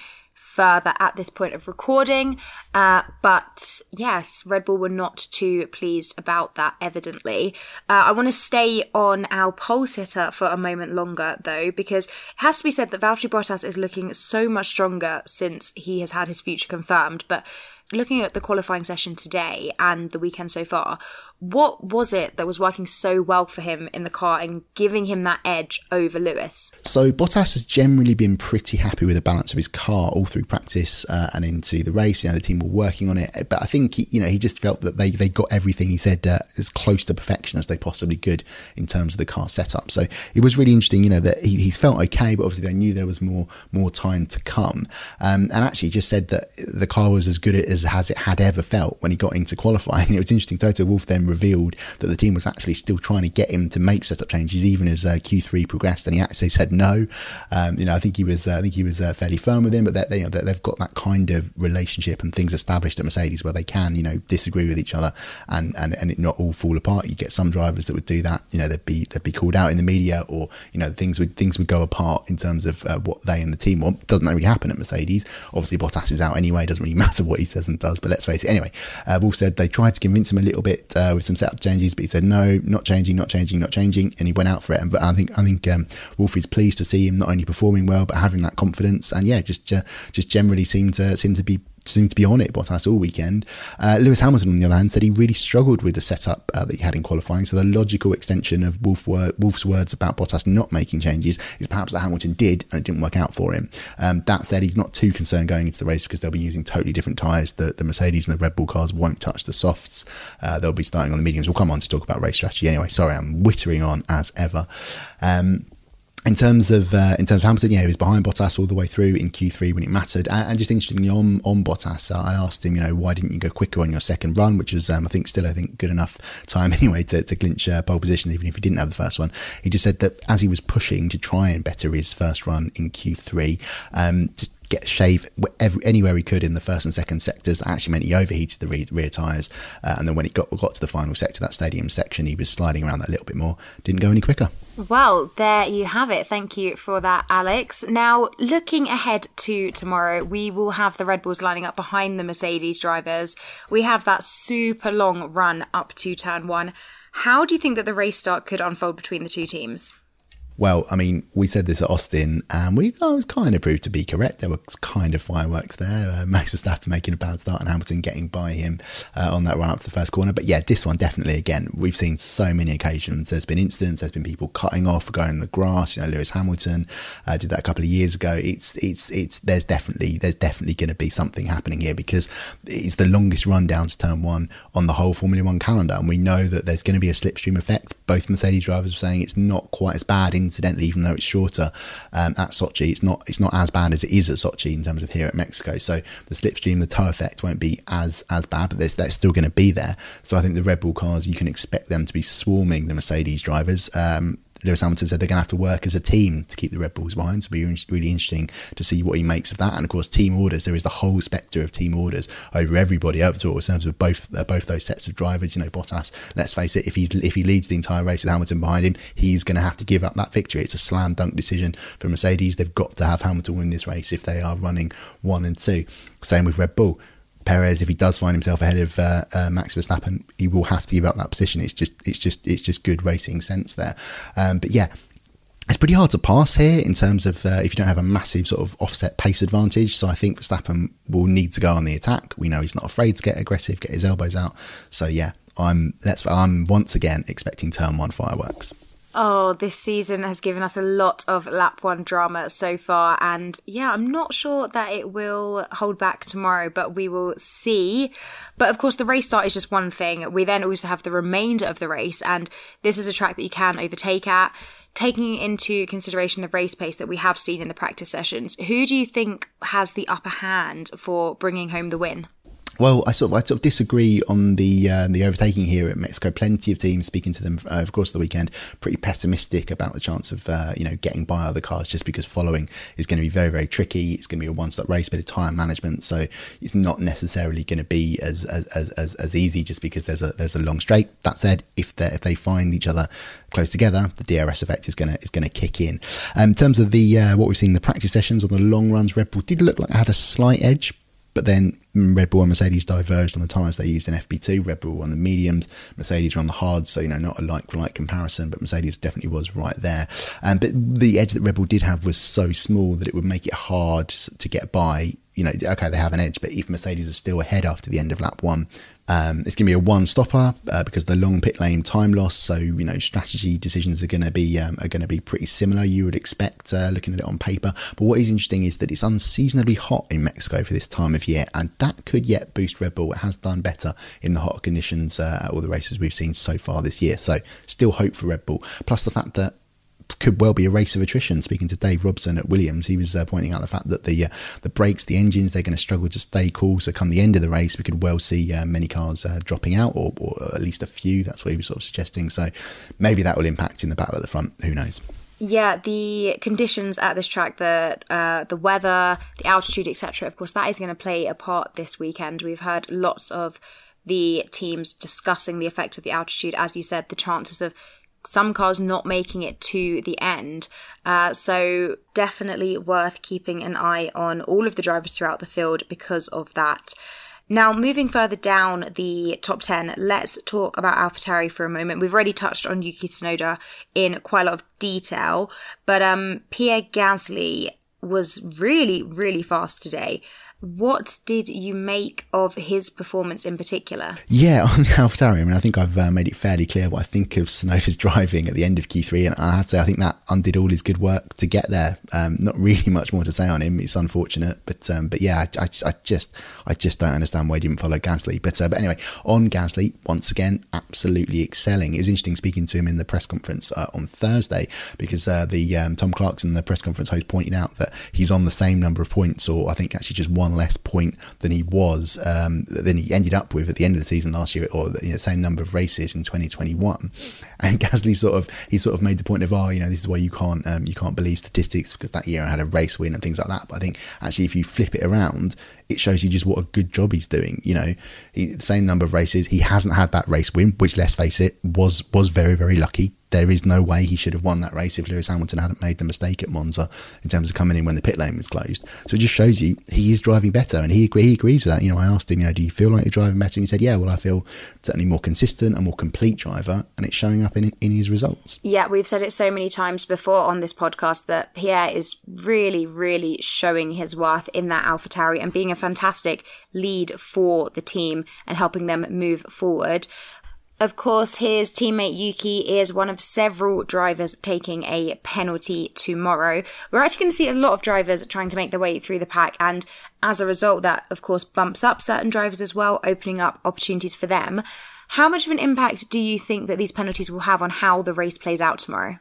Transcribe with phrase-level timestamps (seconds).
[0.52, 2.36] further at this point of recording.
[2.74, 7.54] Uh, but yes, Red Bull were not too pleased about that, evidently.
[7.88, 12.06] Uh, I want to stay on our pole sitter for a moment longer, though, because
[12.06, 16.00] it has to be said that Valtteri Bottas is looking so much stronger since he
[16.00, 17.24] has had his future confirmed.
[17.28, 17.46] But
[17.90, 20.98] looking at the qualifying session today and the weekend so far,
[21.42, 25.06] what was it that was working so well for him in the car and giving
[25.06, 26.72] him that edge over Lewis?
[26.84, 30.44] So Bottas has generally been pretty happy with the balance of his car all through
[30.44, 32.22] practice uh, and into the race.
[32.22, 34.38] You know, the team were working on it, but I think he, you know he
[34.38, 37.66] just felt that they they got everything he said uh, as close to perfection as
[37.66, 38.44] they possibly could
[38.76, 39.90] in terms of the car setup.
[39.90, 41.02] So it was really interesting.
[41.02, 43.90] You know that he, he's felt okay, but obviously they knew there was more more
[43.90, 44.84] time to come.
[45.18, 48.40] Um, and actually, just said that the car was as good as as it had
[48.40, 50.12] ever felt when he got into qualifying.
[50.12, 50.58] It was interesting.
[50.58, 53.80] Toto Wolff then revealed that the team was actually still trying to get him to
[53.80, 57.06] make setup changes, even as uh, Q3 progressed, and he actually said no.
[57.50, 59.64] Um, you know, I think he was, uh, I think he was uh, fairly firm
[59.64, 62.52] with him, but that they, you know, they've got that kind of relationship and things
[62.52, 65.12] established at Mercedes where they can, you know, disagree with each other
[65.48, 67.08] and and and it not all fall apart.
[67.08, 68.42] You get some drivers that would do that.
[68.50, 71.18] You know, they'd be they'd be called out in the media, or you know, things
[71.18, 74.06] would things would go apart in terms of uh, what they and the team want.
[74.06, 75.24] Doesn't really happen at Mercedes.
[75.48, 76.66] Obviously, Bottas is out anyway.
[76.66, 78.00] Doesn't really matter what he says and does.
[78.00, 78.50] But let's face it.
[78.50, 78.72] Anyway,
[79.06, 81.60] uh, Wolff said they tried to convince him a little bit uh, with some setup
[81.60, 84.62] changes, but he said no, not changing, not changing, not changing, and he went out
[84.62, 84.80] for it.
[84.80, 85.86] And I think I think um,
[86.18, 89.26] Wolff is pleased to see him not only performing well but having that confidence, and
[89.26, 92.52] yeah, just uh, just generally seemed to seem to be seemed to be on it
[92.52, 93.46] Bottas all weekend.
[93.78, 96.64] Uh, Lewis Hamilton, on the other hand, said he really struggled with the setup uh,
[96.64, 97.44] that he had in qualifying.
[97.44, 101.66] So the logical extension of Wolff wor- Wolff's words about Bottas not making changes is
[101.66, 103.70] perhaps that Hamilton did and it didn't work out for him.
[103.98, 106.64] Um, that said, he's not too concerned going into the race because they'll be using
[106.64, 107.52] totally different tyres.
[107.52, 110.04] The, the Mercedes and the Red Bull cars won't touch the softs.
[110.40, 111.48] Uh, they'll be starting on the mediums.
[111.48, 112.88] We'll come on to talk about race strategy anyway.
[112.88, 114.66] Sorry, I'm wittering on as ever.
[115.20, 115.66] Um,
[116.24, 118.74] in terms of uh, in terms of Hamilton, yeah, he was behind Bottas all the
[118.74, 120.28] way through in Q3 when it mattered.
[120.28, 123.40] And, and just interestingly, on on Bottas, I asked him, you know, why didn't you
[123.40, 125.90] go quicker on your second run, which was, um, I think, still I think good
[125.90, 128.94] enough time anyway to, to clinch uh, pole position, even if he didn't have the
[128.94, 129.32] first one.
[129.62, 132.70] He just said that as he was pushing to try and better his first run
[132.76, 133.60] in Q3,
[133.92, 135.28] um, just get shave
[135.82, 137.58] anywhere he could in the first and second sectors.
[137.58, 139.50] That actually meant he overheated the rear, rear tyres.
[139.84, 142.34] Uh, and then when it got got to the final sector, that stadium section, he
[142.34, 143.58] was sliding around that a little bit more.
[143.84, 144.48] Didn't go any quicker.
[144.88, 146.26] Well, there you have it.
[146.26, 147.84] Thank you for that, Alex.
[147.86, 152.24] Now, looking ahead to tomorrow, we will have the Red Bulls lining up behind the
[152.24, 153.36] Mercedes drivers.
[153.68, 156.72] We have that super long run up to turn one.
[157.12, 159.92] How do you think that the race start could unfold between the two teams?
[160.58, 163.82] Well, I mean, we said this at Austin, and we oh, was kind of proved
[163.84, 164.40] to be correct.
[164.40, 166.10] There was kind of fireworks there.
[166.10, 168.78] Uh, Max Verstappen making a bad start, and Hamilton getting by him
[169.16, 170.32] uh, on that run up to the first corner.
[170.32, 171.36] But yeah, this one definitely.
[171.36, 173.30] Again, we've seen so many occasions.
[173.30, 174.00] There's been incidents.
[174.00, 175.96] There's been people cutting off, going in the grass.
[175.96, 176.86] You know, Lewis Hamilton
[177.26, 178.34] uh, did that a couple of years ago.
[178.34, 179.38] It's it's it's.
[179.38, 182.28] There's definitely there's definitely going to be something happening here because
[182.66, 186.08] it's the longest run down to turn one on the whole Formula One calendar, and
[186.08, 187.94] we know that there's going to be a slipstream effect.
[188.06, 191.70] Both Mercedes drivers are saying it's not quite as bad incidentally, even though it's shorter
[192.12, 194.84] um, at Sochi, it's not it's not as bad as it is at Sochi in
[194.84, 195.78] terms of here at Mexico.
[195.78, 199.32] So the slipstream, the tow effect won't be as as bad, but there's, that's still
[199.32, 199.96] going to be there.
[200.22, 202.94] So I think the Red Bull cars, you can expect them to be swarming the
[202.94, 203.90] Mercedes drivers.
[203.94, 206.72] Um, Lewis Hamilton said they're going to have to work as a team to keep
[206.72, 207.44] the Red Bulls behind.
[207.44, 209.74] So it'll be really interesting to see what he makes of that.
[209.74, 210.64] And of course, team orders.
[210.64, 213.98] There is the whole spectre of team orders over everybody over to in terms of
[213.98, 215.56] both uh, both those sets of drivers.
[215.56, 216.12] You know, Bottas.
[216.36, 218.96] Let's face it, if he's if he leads the entire race with Hamilton behind him,
[219.14, 220.62] he's going to have to give up that victory.
[220.62, 222.56] It's a slam dunk decision for Mercedes.
[222.56, 224.92] They've got to have Hamilton win this race if they are running
[225.22, 225.84] one and two.
[226.22, 227.00] Same with Red Bull.
[227.44, 230.86] Perez, if he does find himself ahead of uh, uh, Max Verstappen, he will have
[230.86, 231.60] to give up that position.
[231.60, 233.96] It's just, it's just, it's just good racing sense there.
[234.36, 234.88] Um, but yeah,
[235.68, 238.02] it's pretty hard to pass here in terms of uh, if you don't have a
[238.02, 239.96] massive sort of offset pace advantage.
[239.96, 242.34] So I think Verstappen will need to go on the attack.
[242.36, 244.56] We know he's not afraid to get aggressive, get his elbows out.
[244.90, 248.72] So yeah, I'm that's I'm once again expecting turn one fireworks.
[249.14, 253.18] Oh, this season has given us a lot of lap one drama so far.
[253.20, 258.12] And yeah, I'm not sure that it will hold back tomorrow, but we will see.
[258.56, 260.32] But of course, the race start is just one thing.
[260.32, 262.22] We then also have the remainder of the race.
[262.22, 262.48] And
[262.82, 264.52] this is a track that you can overtake at.
[264.94, 268.86] taking into consideration the race pace that we have seen in the practice sessions, who
[268.86, 272.26] do you think has the upper hand for bringing home the win?
[272.78, 275.96] Well, I sort of I sort of disagree on the uh, the overtaking here at
[275.96, 276.30] Mexico.
[276.30, 278.50] Plenty of teams speaking to them uh, the course of the weekend,
[278.80, 282.24] pretty pessimistic about the chance of uh, you know getting by other cars just because
[282.24, 284.14] following is going to be very very tricky.
[284.14, 286.26] It's going to be a one stop race, bit of tyre management, so
[286.60, 290.32] it's not necessarily going to be as as, as as easy just because there's a
[290.32, 291.20] there's a long straight.
[291.22, 293.06] That said, if they if they find each other
[293.50, 296.00] close together, the DRS effect is gonna is gonna kick in.
[296.36, 298.58] Um, in terms of the uh, what we've seen in the practice sessions on the
[298.58, 300.94] long runs, Red Bull did look like it had a slight edge
[301.34, 304.66] but then Red Bull and Mercedes diverged on the tyres they used in FP2.
[304.66, 307.42] Red Bull on the mediums, Mercedes were on the hards, so you know not a
[307.42, 310.08] like for like comparison, but Mercedes definitely was right there.
[310.42, 313.24] Um, but the edge that Red Bull did have was so small that it would
[313.24, 315.14] make it hard to get by.
[315.34, 317.98] You know, okay, they have an edge, but if Mercedes are still ahead after the
[317.98, 318.68] end of lap one,
[319.08, 322.14] um, it's going to be a one stopper uh, because the long pit lane time
[322.14, 322.34] loss.
[322.34, 325.46] So you know strategy decisions are going to be um, are going to be pretty
[325.46, 325.84] similar.
[325.84, 327.72] You would expect uh, looking at it on paper.
[327.96, 331.26] But what is interesting is that it's unseasonably hot in Mexico for this time of
[331.26, 333.12] year, and that could yet boost Red Bull.
[333.12, 336.34] It has done better in the hot conditions uh, at all the races we've seen
[336.34, 337.18] so far this year.
[337.18, 338.62] So still hope for Red Bull.
[338.86, 339.54] Plus the fact that
[340.18, 341.42] could well be a race of attrition.
[341.42, 344.26] Speaking to Dave Robson at Williams, he was uh, pointing out the fact that the
[344.26, 344.28] uh,
[344.62, 346.80] the brakes, the engines, they're going to struggle to stay cool.
[346.80, 349.40] So come the end of the race, we could well see uh, many cars uh,
[349.44, 351.24] dropping out, or, or, at least a few.
[351.24, 352.30] That's what he was sort of suggesting.
[352.30, 352.48] So
[352.98, 354.52] maybe that will impact in the battle at the front.
[354.62, 355.00] Who knows?
[355.38, 360.28] Yeah, the conditions at this track, the uh, the weather, the altitude, etc.
[360.28, 362.42] Of course, that is going to play a part this weekend.
[362.42, 363.58] We've heard lots of
[364.06, 366.54] the teams discussing the effect of the altitude.
[366.56, 367.74] As you said, the chances of
[368.26, 370.68] some cars not making it to the end.
[371.04, 375.82] Uh, so definitely worth keeping an eye on all of the drivers throughout the field
[375.88, 376.92] because of that.
[377.48, 382.00] Now, moving further down the top 10, let's talk about AlphaTauri for a moment.
[382.00, 383.58] We've already touched on Yuki Tsunoda
[383.94, 385.50] in quite a lot of detail,
[385.84, 390.22] but um, Pierre Gasly was really, really fast today.
[390.62, 394.18] What did you make of his performance in particular?
[394.28, 397.02] Yeah, on AlphaTauri, I mean, I think I've uh, made it fairly clear what I
[397.02, 399.84] think of Tsunoda's driving at the end of Q3, and I have to say I
[399.84, 401.98] think that undid all his good work to get there.
[402.12, 403.80] Um, not really much more to say on him.
[403.80, 406.32] It's unfortunate, but um, but yeah, I, I, I, just
[406.64, 408.40] I just don't understand why he didn't follow Gasly.
[408.40, 411.94] But uh, but anyway, on Gasly, once again, absolutely excelling.
[411.94, 415.44] It was interesting speaking to him in the press conference uh, on Thursday because uh,
[415.44, 418.78] the um, Tom Clarkson, the press conference host, pointed out that he's on the same
[418.78, 422.18] number of points, or I think actually just one one less point than he was
[422.24, 424.88] um, than he ended up with at the end of the season last year, or
[424.88, 427.10] the you know, same number of races in 2021.
[427.60, 430.00] And Gasly sort of he sort of made the point of oh you know this
[430.00, 432.64] is why you can't um, you can't believe statistics because that year I had a
[432.64, 433.68] race win and things like that.
[433.68, 435.56] But I think actually if you flip it around,
[435.88, 437.60] it shows you just what a good job he's doing.
[437.64, 437.94] You know,
[438.32, 441.56] he, same number of races, he hasn't had that race win, which let's face it
[441.64, 444.98] was was very very lucky there is no way he should have won that race
[444.98, 446.88] if Lewis Hamilton hadn't made the mistake at Monza
[447.22, 448.86] in terms of coming in when the pit lane was closed.
[449.08, 451.74] So it just shows you he is driving better, and he agree, he agrees with
[451.74, 451.82] that.
[451.82, 453.58] You know, I asked him, you know, do you feel like you're driving better?
[453.58, 454.46] And he said, yeah, well, I feel
[454.82, 458.60] certainly more consistent, a more complete driver, and it's showing up in in his results.
[458.62, 462.86] Yeah, we've said it so many times before on this podcast that Pierre is really,
[462.86, 468.24] really showing his worth in that AlphaTauri and being a fantastic lead for the team
[468.46, 470.06] and helping them move forward.
[470.82, 476.64] Of course, his teammate Yuki is one of several drivers taking a penalty tomorrow.
[476.90, 479.20] We're actually going to see a lot of drivers trying to make their way through
[479.20, 479.86] the pack, and
[480.24, 484.16] as a result, that of course bumps up certain drivers as well, opening up opportunities
[484.16, 484.64] for them.
[485.10, 488.02] How much of an impact do you think that these penalties will have on how
[488.02, 489.20] the race plays out tomorrow?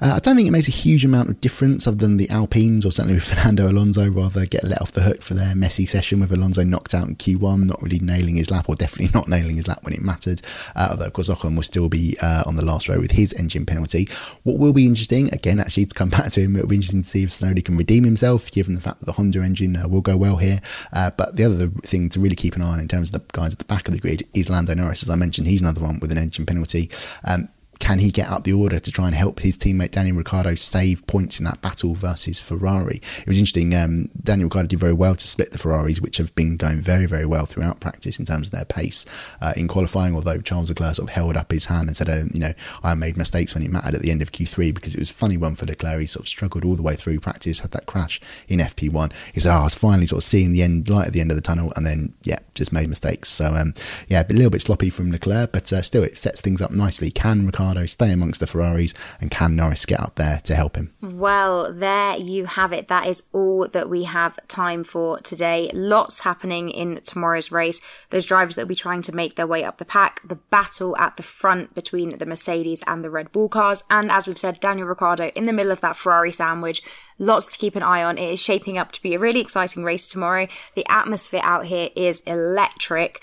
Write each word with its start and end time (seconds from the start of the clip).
Uh, 0.00 0.14
I 0.14 0.18
don't 0.20 0.36
think 0.36 0.46
it 0.46 0.52
makes 0.52 0.68
a 0.68 0.72
huge 0.72 1.04
amount 1.04 1.28
of 1.28 1.40
difference 1.40 1.86
other 1.86 1.96
than 1.96 2.18
the 2.18 2.30
Alpines 2.30 2.86
or 2.86 2.92
certainly 2.92 3.16
with 3.16 3.24
Fernando 3.28 3.68
Alonso 3.68 4.08
rather 4.08 4.46
get 4.46 4.62
let 4.62 4.80
off 4.80 4.92
the 4.92 5.02
hook 5.02 5.22
for 5.22 5.34
their 5.34 5.54
messy 5.54 5.86
session 5.86 6.20
with 6.20 6.32
Alonso 6.32 6.62
knocked 6.62 6.94
out 6.94 7.08
in 7.08 7.16
Q1, 7.16 7.66
not 7.66 7.82
really 7.82 7.98
nailing 7.98 8.36
his 8.36 8.50
lap 8.50 8.68
or 8.68 8.76
definitely 8.76 9.10
not 9.14 9.28
nailing 9.28 9.56
his 9.56 9.66
lap 9.66 9.82
when 9.82 9.92
it 9.92 10.02
mattered. 10.02 10.40
Uh, 10.76 10.88
although, 10.90 11.06
of 11.06 11.12
course, 11.12 11.28
Ocon 11.28 11.56
will 11.56 11.62
still 11.62 11.88
be 11.88 12.16
uh, 12.22 12.44
on 12.46 12.56
the 12.56 12.64
last 12.64 12.88
row 12.88 13.00
with 13.00 13.12
his 13.12 13.32
engine 13.34 13.66
penalty. 13.66 14.08
What 14.44 14.58
will 14.58 14.72
be 14.72 14.86
interesting, 14.86 15.32
again, 15.32 15.58
actually, 15.58 15.86
to 15.86 15.94
come 15.94 16.10
back 16.10 16.30
to 16.32 16.40
him, 16.40 16.56
it'll 16.56 16.68
be 16.68 16.76
interesting 16.76 17.02
to 17.02 17.08
see 17.08 17.24
if 17.24 17.30
Tsunoda 17.30 17.64
can 17.64 17.76
redeem 17.76 18.04
himself 18.04 18.50
given 18.50 18.74
the 18.74 18.80
fact 18.80 19.00
that 19.00 19.06
the 19.06 19.12
Honda 19.12 19.42
engine 19.42 19.76
uh, 19.76 19.88
will 19.88 20.00
go 20.00 20.16
well 20.16 20.36
here. 20.36 20.60
Uh, 20.92 21.10
but 21.10 21.36
the 21.36 21.44
other 21.44 21.68
thing 21.68 22.08
to 22.10 22.20
really 22.20 22.36
keep 22.36 22.54
an 22.54 22.62
eye 22.62 22.72
on 22.72 22.80
in 22.80 22.88
terms 22.88 23.12
of 23.12 23.20
the 23.20 23.32
guys 23.32 23.52
at 23.52 23.58
the 23.58 23.64
back 23.64 23.88
of 23.88 23.94
the 23.94 24.00
grid 24.00 24.26
is 24.32 24.48
Lando 24.48 24.74
Norris. 24.74 25.02
As 25.02 25.10
I 25.10 25.16
mentioned, 25.16 25.48
he's 25.48 25.60
another 25.60 25.80
one 25.80 25.98
with 25.98 26.12
an 26.12 26.18
engine 26.18 26.46
penalty. 26.46 26.90
Um, 27.24 27.48
can 27.78 27.98
he 27.98 28.10
get 28.10 28.28
up 28.28 28.44
the 28.44 28.52
order 28.52 28.78
to 28.78 28.90
try 28.90 29.06
and 29.06 29.14
help 29.14 29.40
his 29.40 29.56
teammate 29.56 29.92
Daniel 29.92 30.16
Ricciardo 30.16 30.54
save 30.54 31.06
points 31.06 31.38
in 31.38 31.44
that 31.44 31.60
battle 31.62 31.94
versus 31.94 32.40
Ferrari? 32.40 33.00
It 33.20 33.26
was 33.26 33.38
interesting. 33.38 33.74
Um, 33.74 34.10
Daniel 34.22 34.46
Ricciardo 34.46 34.68
did 34.68 34.80
very 34.80 34.92
well 34.92 35.14
to 35.14 35.28
split 35.28 35.52
the 35.52 35.58
Ferraris, 35.58 36.00
which 36.00 36.16
have 36.16 36.34
been 36.34 36.56
going 36.56 36.80
very, 36.80 37.06
very 37.06 37.24
well 37.24 37.46
throughout 37.46 37.80
practice 37.80 38.18
in 38.18 38.26
terms 38.26 38.48
of 38.48 38.52
their 38.52 38.64
pace 38.64 39.06
uh, 39.40 39.52
in 39.56 39.68
qualifying. 39.68 40.14
Although 40.14 40.40
Charles 40.40 40.68
Leclerc 40.68 40.96
sort 40.96 41.08
of 41.08 41.14
held 41.14 41.36
up 41.36 41.52
his 41.52 41.66
hand 41.66 41.88
and 41.88 41.96
said, 41.96 42.08
uh, 42.08 42.24
"You 42.32 42.40
know, 42.40 42.54
I 42.82 42.94
made 42.94 43.16
mistakes 43.16 43.54
when 43.54 43.62
it 43.62 43.70
mattered 43.70 43.94
at 43.94 44.02
the 44.02 44.10
end 44.10 44.22
of 44.22 44.32
Q3 44.32 44.74
because 44.74 44.94
it 44.94 44.98
was 45.00 45.10
a 45.10 45.14
funny 45.14 45.36
one 45.36 45.54
for 45.54 45.66
Leclerc. 45.66 46.00
He 46.00 46.06
sort 46.06 46.24
of 46.24 46.28
struggled 46.28 46.64
all 46.64 46.74
the 46.74 46.82
way 46.82 46.96
through 46.96 47.20
practice, 47.20 47.60
had 47.60 47.70
that 47.72 47.86
crash 47.86 48.20
in 48.48 48.60
FP1. 48.60 49.12
He 49.32 49.40
said, 49.40 49.54
"Oh, 49.54 49.60
I 49.60 49.64
was 49.64 49.74
finally 49.74 50.06
sort 50.06 50.22
of 50.22 50.24
seeing 50.24 50.52
the 50.52 50.62
end 50.62 50.88
light 50.88 51.06
at 51.06 51.12
the 51.12 51.20
end 51.20 51.30
of 51.30 51.36
the 51.36 51.42
tunnel, 51.42 51.72
and 51.76 51.86
then 51.86 52.14
yeah, 52.24 52.38
just 52.54 52.72
made 52.72 52.88
mistakes." 52.88 53.28
So 53.28 53.54
um, 53.54 53.74
yeah, 54.08 54.24
a 54.28 54.32
little 54.32 54.50
bit 54.50 54.62
sloppy 54.62 54.90
from 54.90 55.10
Leclerc, 55.10 55.52
but 55.52 55.72
uh, 55.72 55.82
still, 55.82 56.02
it 56.02 56.18
sets 56.18 56.40
things 56.40 56.60
up 56.60 56.70
nicely. 56.70 57.10
Can 57.10 57.46
Ricciardo 57.46 57.67
Ricciardo 57.68 57.86
stay 57.86 58.12
amongst 58.12 58.40
the 58.40 58.46
Ferraris, 58.46 58.94
and 59.20 59.30
can 59.30 59.56
Norris 59.56 59.84
get 59.84 60.00
up 60.00 60.14
there 60.14 60.40
to 60.44 60.54
help 60.54 60.76
him? 60.76 60.94
Well, 61.02 61.72
there 61.72 62.16
you 62.16 62.46
have 62.46 62.72
it. 62.72 62.88
That 62.88 63.06
is 63.06 63.24
all 63.32 63.68
that 63.68 63.90
we 63.90 64.04
have 64.04 64.38
time 64.48 64.84
for 64.84 65.20
today. 65.20 65.70
Lots 65.74 66.20
happening 66.20 66.70
in 66.70 67.00
tomorrow's 67.02 67.52
race. 67.52 67.80
Those 68.10 68.26
drivers 68.26 68.56
that 68.56 68.62
will 68.62 68.68
be 68.68 68.74
trying 68.74 69.02
to 69.02 69.14
make 69.14 69.36
their 69.36 69.46
way 69.46 69.64
up 69.64 69.78
the 69.78 69.84
pack, 69.84 70.26
the 70.26 70.36
battle 70.36 70.96
at 70.96 71.16
the 71.16 71.22
front 71.22 71.74
between 71.74 72.16
the 72.16 72.26
Mercedes 72.26 72.82
and 72.86 73.04
the 73.04 73.10
Red 73.10 73.32
Bull 73.32 73.48
cars, 73.48 73.84
and 73.90 74.10
as 74.10 74.26
we've 74.26 74.38
said, 74.38 74.60
Daniel 74.60 74.88
Ricciardo 74.88 75.30
in 75.34 75.46
the 75.46 75.52
middle 75.52 75.72
of 75.72 75.80
that 75.80 75.96
Ferrari 75.96 76.32
sandwich. 76.32 76.82
Lots 77.18 77.48
to 77.48 77.58
keep 77.58 77.74
an 77.74 77.82
eye 77.82 78.02
on. 78.02 78.16
It 78.16 78.32
is 78.32 78.40
shaping 78.40 78.78
up 78.78 78.92
to 78.92 79.02
be 79.02 79.14
a 79.14 79.18
really 79.18 79.40
exciting 79.40 79.82
race 79.82 80.08
tomorrow. 80.08 80.46
The 80.74 80.86
atmosphere 80.88 81.40
out 81.42 81.66
here 81.66 81.90
is 81.96 82.20
electric. 82.20 83.20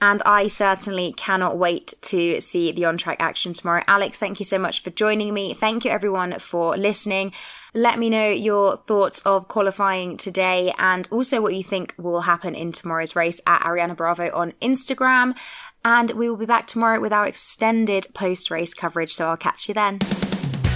And 0.00 0.22
I 0.24 0.46
certainly 0.46 1.12
cannot 1.12 1.58
wait 1.58 1.94
to 2.02 2.40
see 2.40 2.70
the 2.70 2.84
on 2.84 2.98
track 2.98 3.16
action 3.20 3.52
tomorrow. 3.52 3.82
Alex, 3.88 4.18
thank 4.18 4.38
you 4.38 4.44
so 4.44 4.58
much 4.58 4.82
for 4.82 4.90
joining 4.90 5.34
me. 5.34 5.54
Thank 5.54 5.84
you 5.84 5.90
everyone 5.90 6.38
for 6.38 6.76
listening. 6.76 7.32
Let 7.74 7.98
me 7.98 8.08
know 8.08 8.30
your 8.30 8.76
thoughts 8.76 9.22
of 9.26 9.48
qualifying 9.48 10.16
today 10.16 10.72
and 10.78 11.08
also 11.10 11.40
what 11.40 11.54
you 11.54 11.64
think 11.64 11.94
will 11.98 12.22
happen 12.22 12.54
in 12.54 12.72
tomorrow's 12.72 13.16
race 13.16 13.40
at 13.46 13.62
Ariana 13.62 13.96
Bravo 13.96 14.30
on 14.32 14.52
Instagram. 14.62 15.36
And 15.84 16.12
we 16.12 16.28
will 16.28 16.36
be 16.36 16.46
back 16.46 16.66
tomorrow 16.66 17.00
with 17.00 17.12
our 17.12 17.26
extended 17.26 18.06
post 18.14 18.50
race 18.50 18.74
coverage. 18.74 19.14
So 19.14 19.28
I'll 19.28 19.36
catch 19.36 19.68
you 19.68 19.74
then. 19.74 19.98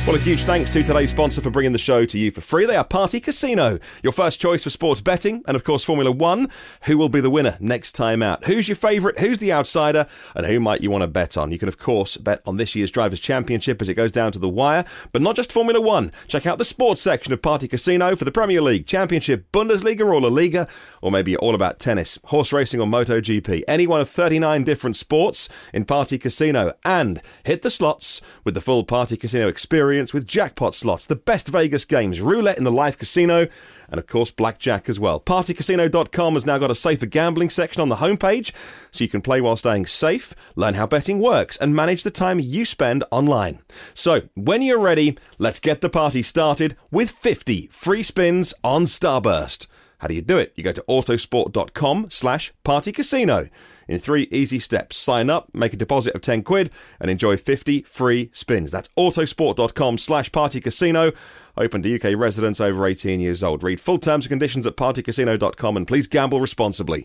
Well, 0.04 0.16
a 0.16 0.18
huge 0.18 0.42
thanks 0.42 0.68
to 0.70 0.82
today's 0.82 1.10
sponsor 1.10 1.40
for 1.40 1.50
bringing 1.50 1.72
the 1.72 1.78
show 1.78 2.04
to 2.04 2.18
you 2.18 2.32
for 2.32 2.40
free. 2.40 2.66
They 2.66 2.74
are 2.74 2.82
Party 2.82 3.20
Casino, 3.20 3.78
your 4.02 4.12
first 4.12 4.40
choice 4.40 4.64
for 4.64 4.70
sports 4.70 5.00
betting, 5.00 5.44
and 5.46 5.54
of 5.54 5.62
course, 5.62 5.84
Formula 5.84 6.10
One. 6.10 6.48
Who 6.86 6.98
will 6.98 7.08
be 7.08 7.20
the 7.20 7.30
winner 7.30 7.56
next 7.60 7.92
time 7.92 8.20
out? 8.20 8.46
Who's 8.46 8.66
your 8.66 8.74
favourite? 8.74 9.20
Who's 9.20 9.38
the 9.38 9.52
outsider? 9.52 10.06
And 10.34 10.44
who 10.44 10.58
might 10.58 10.80
you 10.80 10.90
want 10.90 11.02
to 11.02 11.06
bet 11.06 11.36
on? 11.36 11.52
You 11.52 11.58
can, 11.60 11.68
of 11.68 11.78
course, 11.78 12.16
bet 12.16 12.42
on 12.46 12.56
this 12.56 12.74
year's 12.74 12.90
Drivers' 12.90 13.20
Championship 13.20 13.80
as 13.80 13.88
it 13.88 13.94
goes 13.94 14.10
down 14.10 14.32
to 14.32 14.40
the 14.40 14.48
wire, 14.48 14.84
but 15.12 15.22
not 15.22 15.36
just 15.36 15.52
Formula 15.52 15.80
One. 15.80 16.10
Check 16.26 16.46
out 16.46 16.58
the 16.58 16.64
sports 16.64 17.00
section 17.00 17.32
of 17.32 17.40
Party 17.40 17.68
Casino 17.68 18.16
for 18.16 18.24
the 18.24 18.32
Premier 18.32 18.60
League, 18.60 18.88
Championship, 18.88 19.52
Bundesliga, 19.52 20.00
or 20.00 20.20
La 20.20 20.28
Liga, 20.28 20.66
or 21.00 21.12
maybe 21.12 21.36
all 21.36 21.54
about 21.54 21.78
tennis, 21.78 22.18
horse 22.24 22.52
racing, 22.52 22.80
or 22.80 22.88
MotoGP. 22.88 23.62
Any 23.68 23.86
one 23.86 24.00
of 24.00 24.10
39 24.10 24.64
different 24.64 24.96
sports 24.96 25.48
in 25.72 25.84
Party 25.84 26.18
Casino. 26.18 26.72
And 26.84 27.22
hit 27.44 27.62
the 27.62 27.70
slots 27.70 28.20
with 28.42 28.54
the 28.54 28.60
full 28.60 28.82
Party 28.82 29.16
Casino 29.16 29.46
experience 29.46 29.91
with 29.92 30.26
jackpot 30.26 30.74
slots, 30.74 31.04
the 31.04 31.14
best 31.14 31.48
Vegas 31.48 31.84
games, 31.84 32.20
roulette 32.20 32.56
in 32.56 32.64
the 32.64 32.72
live 32.72 32.96
casino, 32.96 33.46
and 33.90 33.98
of 33.98 34.06
course 34.06 34.30
blackjack 34.30 34.88
as 34.88 34.98
well. 34.98 35.20
Partycasino.com 35.20 36.34
has 36.34 36.46
now 36.46 36.56
got 36.56 36.70
a 36.70 36.74
safer 36.74 37.04
gambling 37.04 37.50
section 37.50 37.82
on 37.82 37.90
the 37.90 37.96
homepage, 37.96 38.52
so 38.90 39.04
you 39.04 39.08
can 39.08 39.20
play 39.20 39.42
while 39.42 39.56
staying 39.56 39.84
safe, 39.84 40.34
learn 40.56 40.74
how 40.74 40.86
betting 40.86 41.20
works, 41.20 41.58
and 41.58 41.76
manage 41.76 42.04
the 42.04 42.10
time 42.10 42.40
you 42.40 42.64
spend 42.64 43.04
online. 43.10 43.58
So, 43.92 44.22
when 44.34 44.62
you're 44.62 44.78
ready, 44.78 45.18
let's 45.36 45.60
get 45.60 45.82
the 45.82 45.90
party 45.90 46.22
started 46.22 46.74
with 46.90 47.10
50 47.10 47.68
free 47.70 48.02
spins 48.02 48.54
on 48.64 48.84
Starburst. 48.84 49.66
How 49.98 50.08
do 50.08 50.14
you 50.14 50.22
do 50.22 50.38
it? 50.38 50.52
You 50.56 50.64
go 50.64 50.72
to 50.72 50.84
autosport.com 50.88 52.06
slash 52.08 52.52
partycasino. 52.64 53.50
In 53.88 53.98
three 53.98 54.28
easy 54.30 54.58
steps, 54.58 54.96
sign 54.96 55.30
up, 55.30 55.48
make 55.54 55.72
a 55.72 55.76
deposit 55.76 56.14
of 56.14 56.20
10 56.20 56.42
quid, 56.42 56.70
and 57.00 57.10
enjoy 57.10 57.36
50 57.36 57.82
free 57.82 58.30
spins. 58.32 58.72
That's 58.72 58.88
autosport.com 58.98 59.98
slash 59.98 60.30
partycasino. 60.30 61.14
Open 61.56 61.82
to 61.82 61.94
UK 61.94 62.18
residents 62.18 62.60
over 62.60 62.86
18 62.86 63.20
years 63.20 63.42
old. 63.42 63.62
Read 63.62 63.80
full 63.80 63.98
terms 63.98 64.26
and 64.26 64.30
conditions 64.30 64.66
at 64.66 64.76
partycasino.com 64.76 65.76
and 65.76 65.86
please 65.86 66.06
gamble 66.06 66.40
responsibly. 66.40 67.04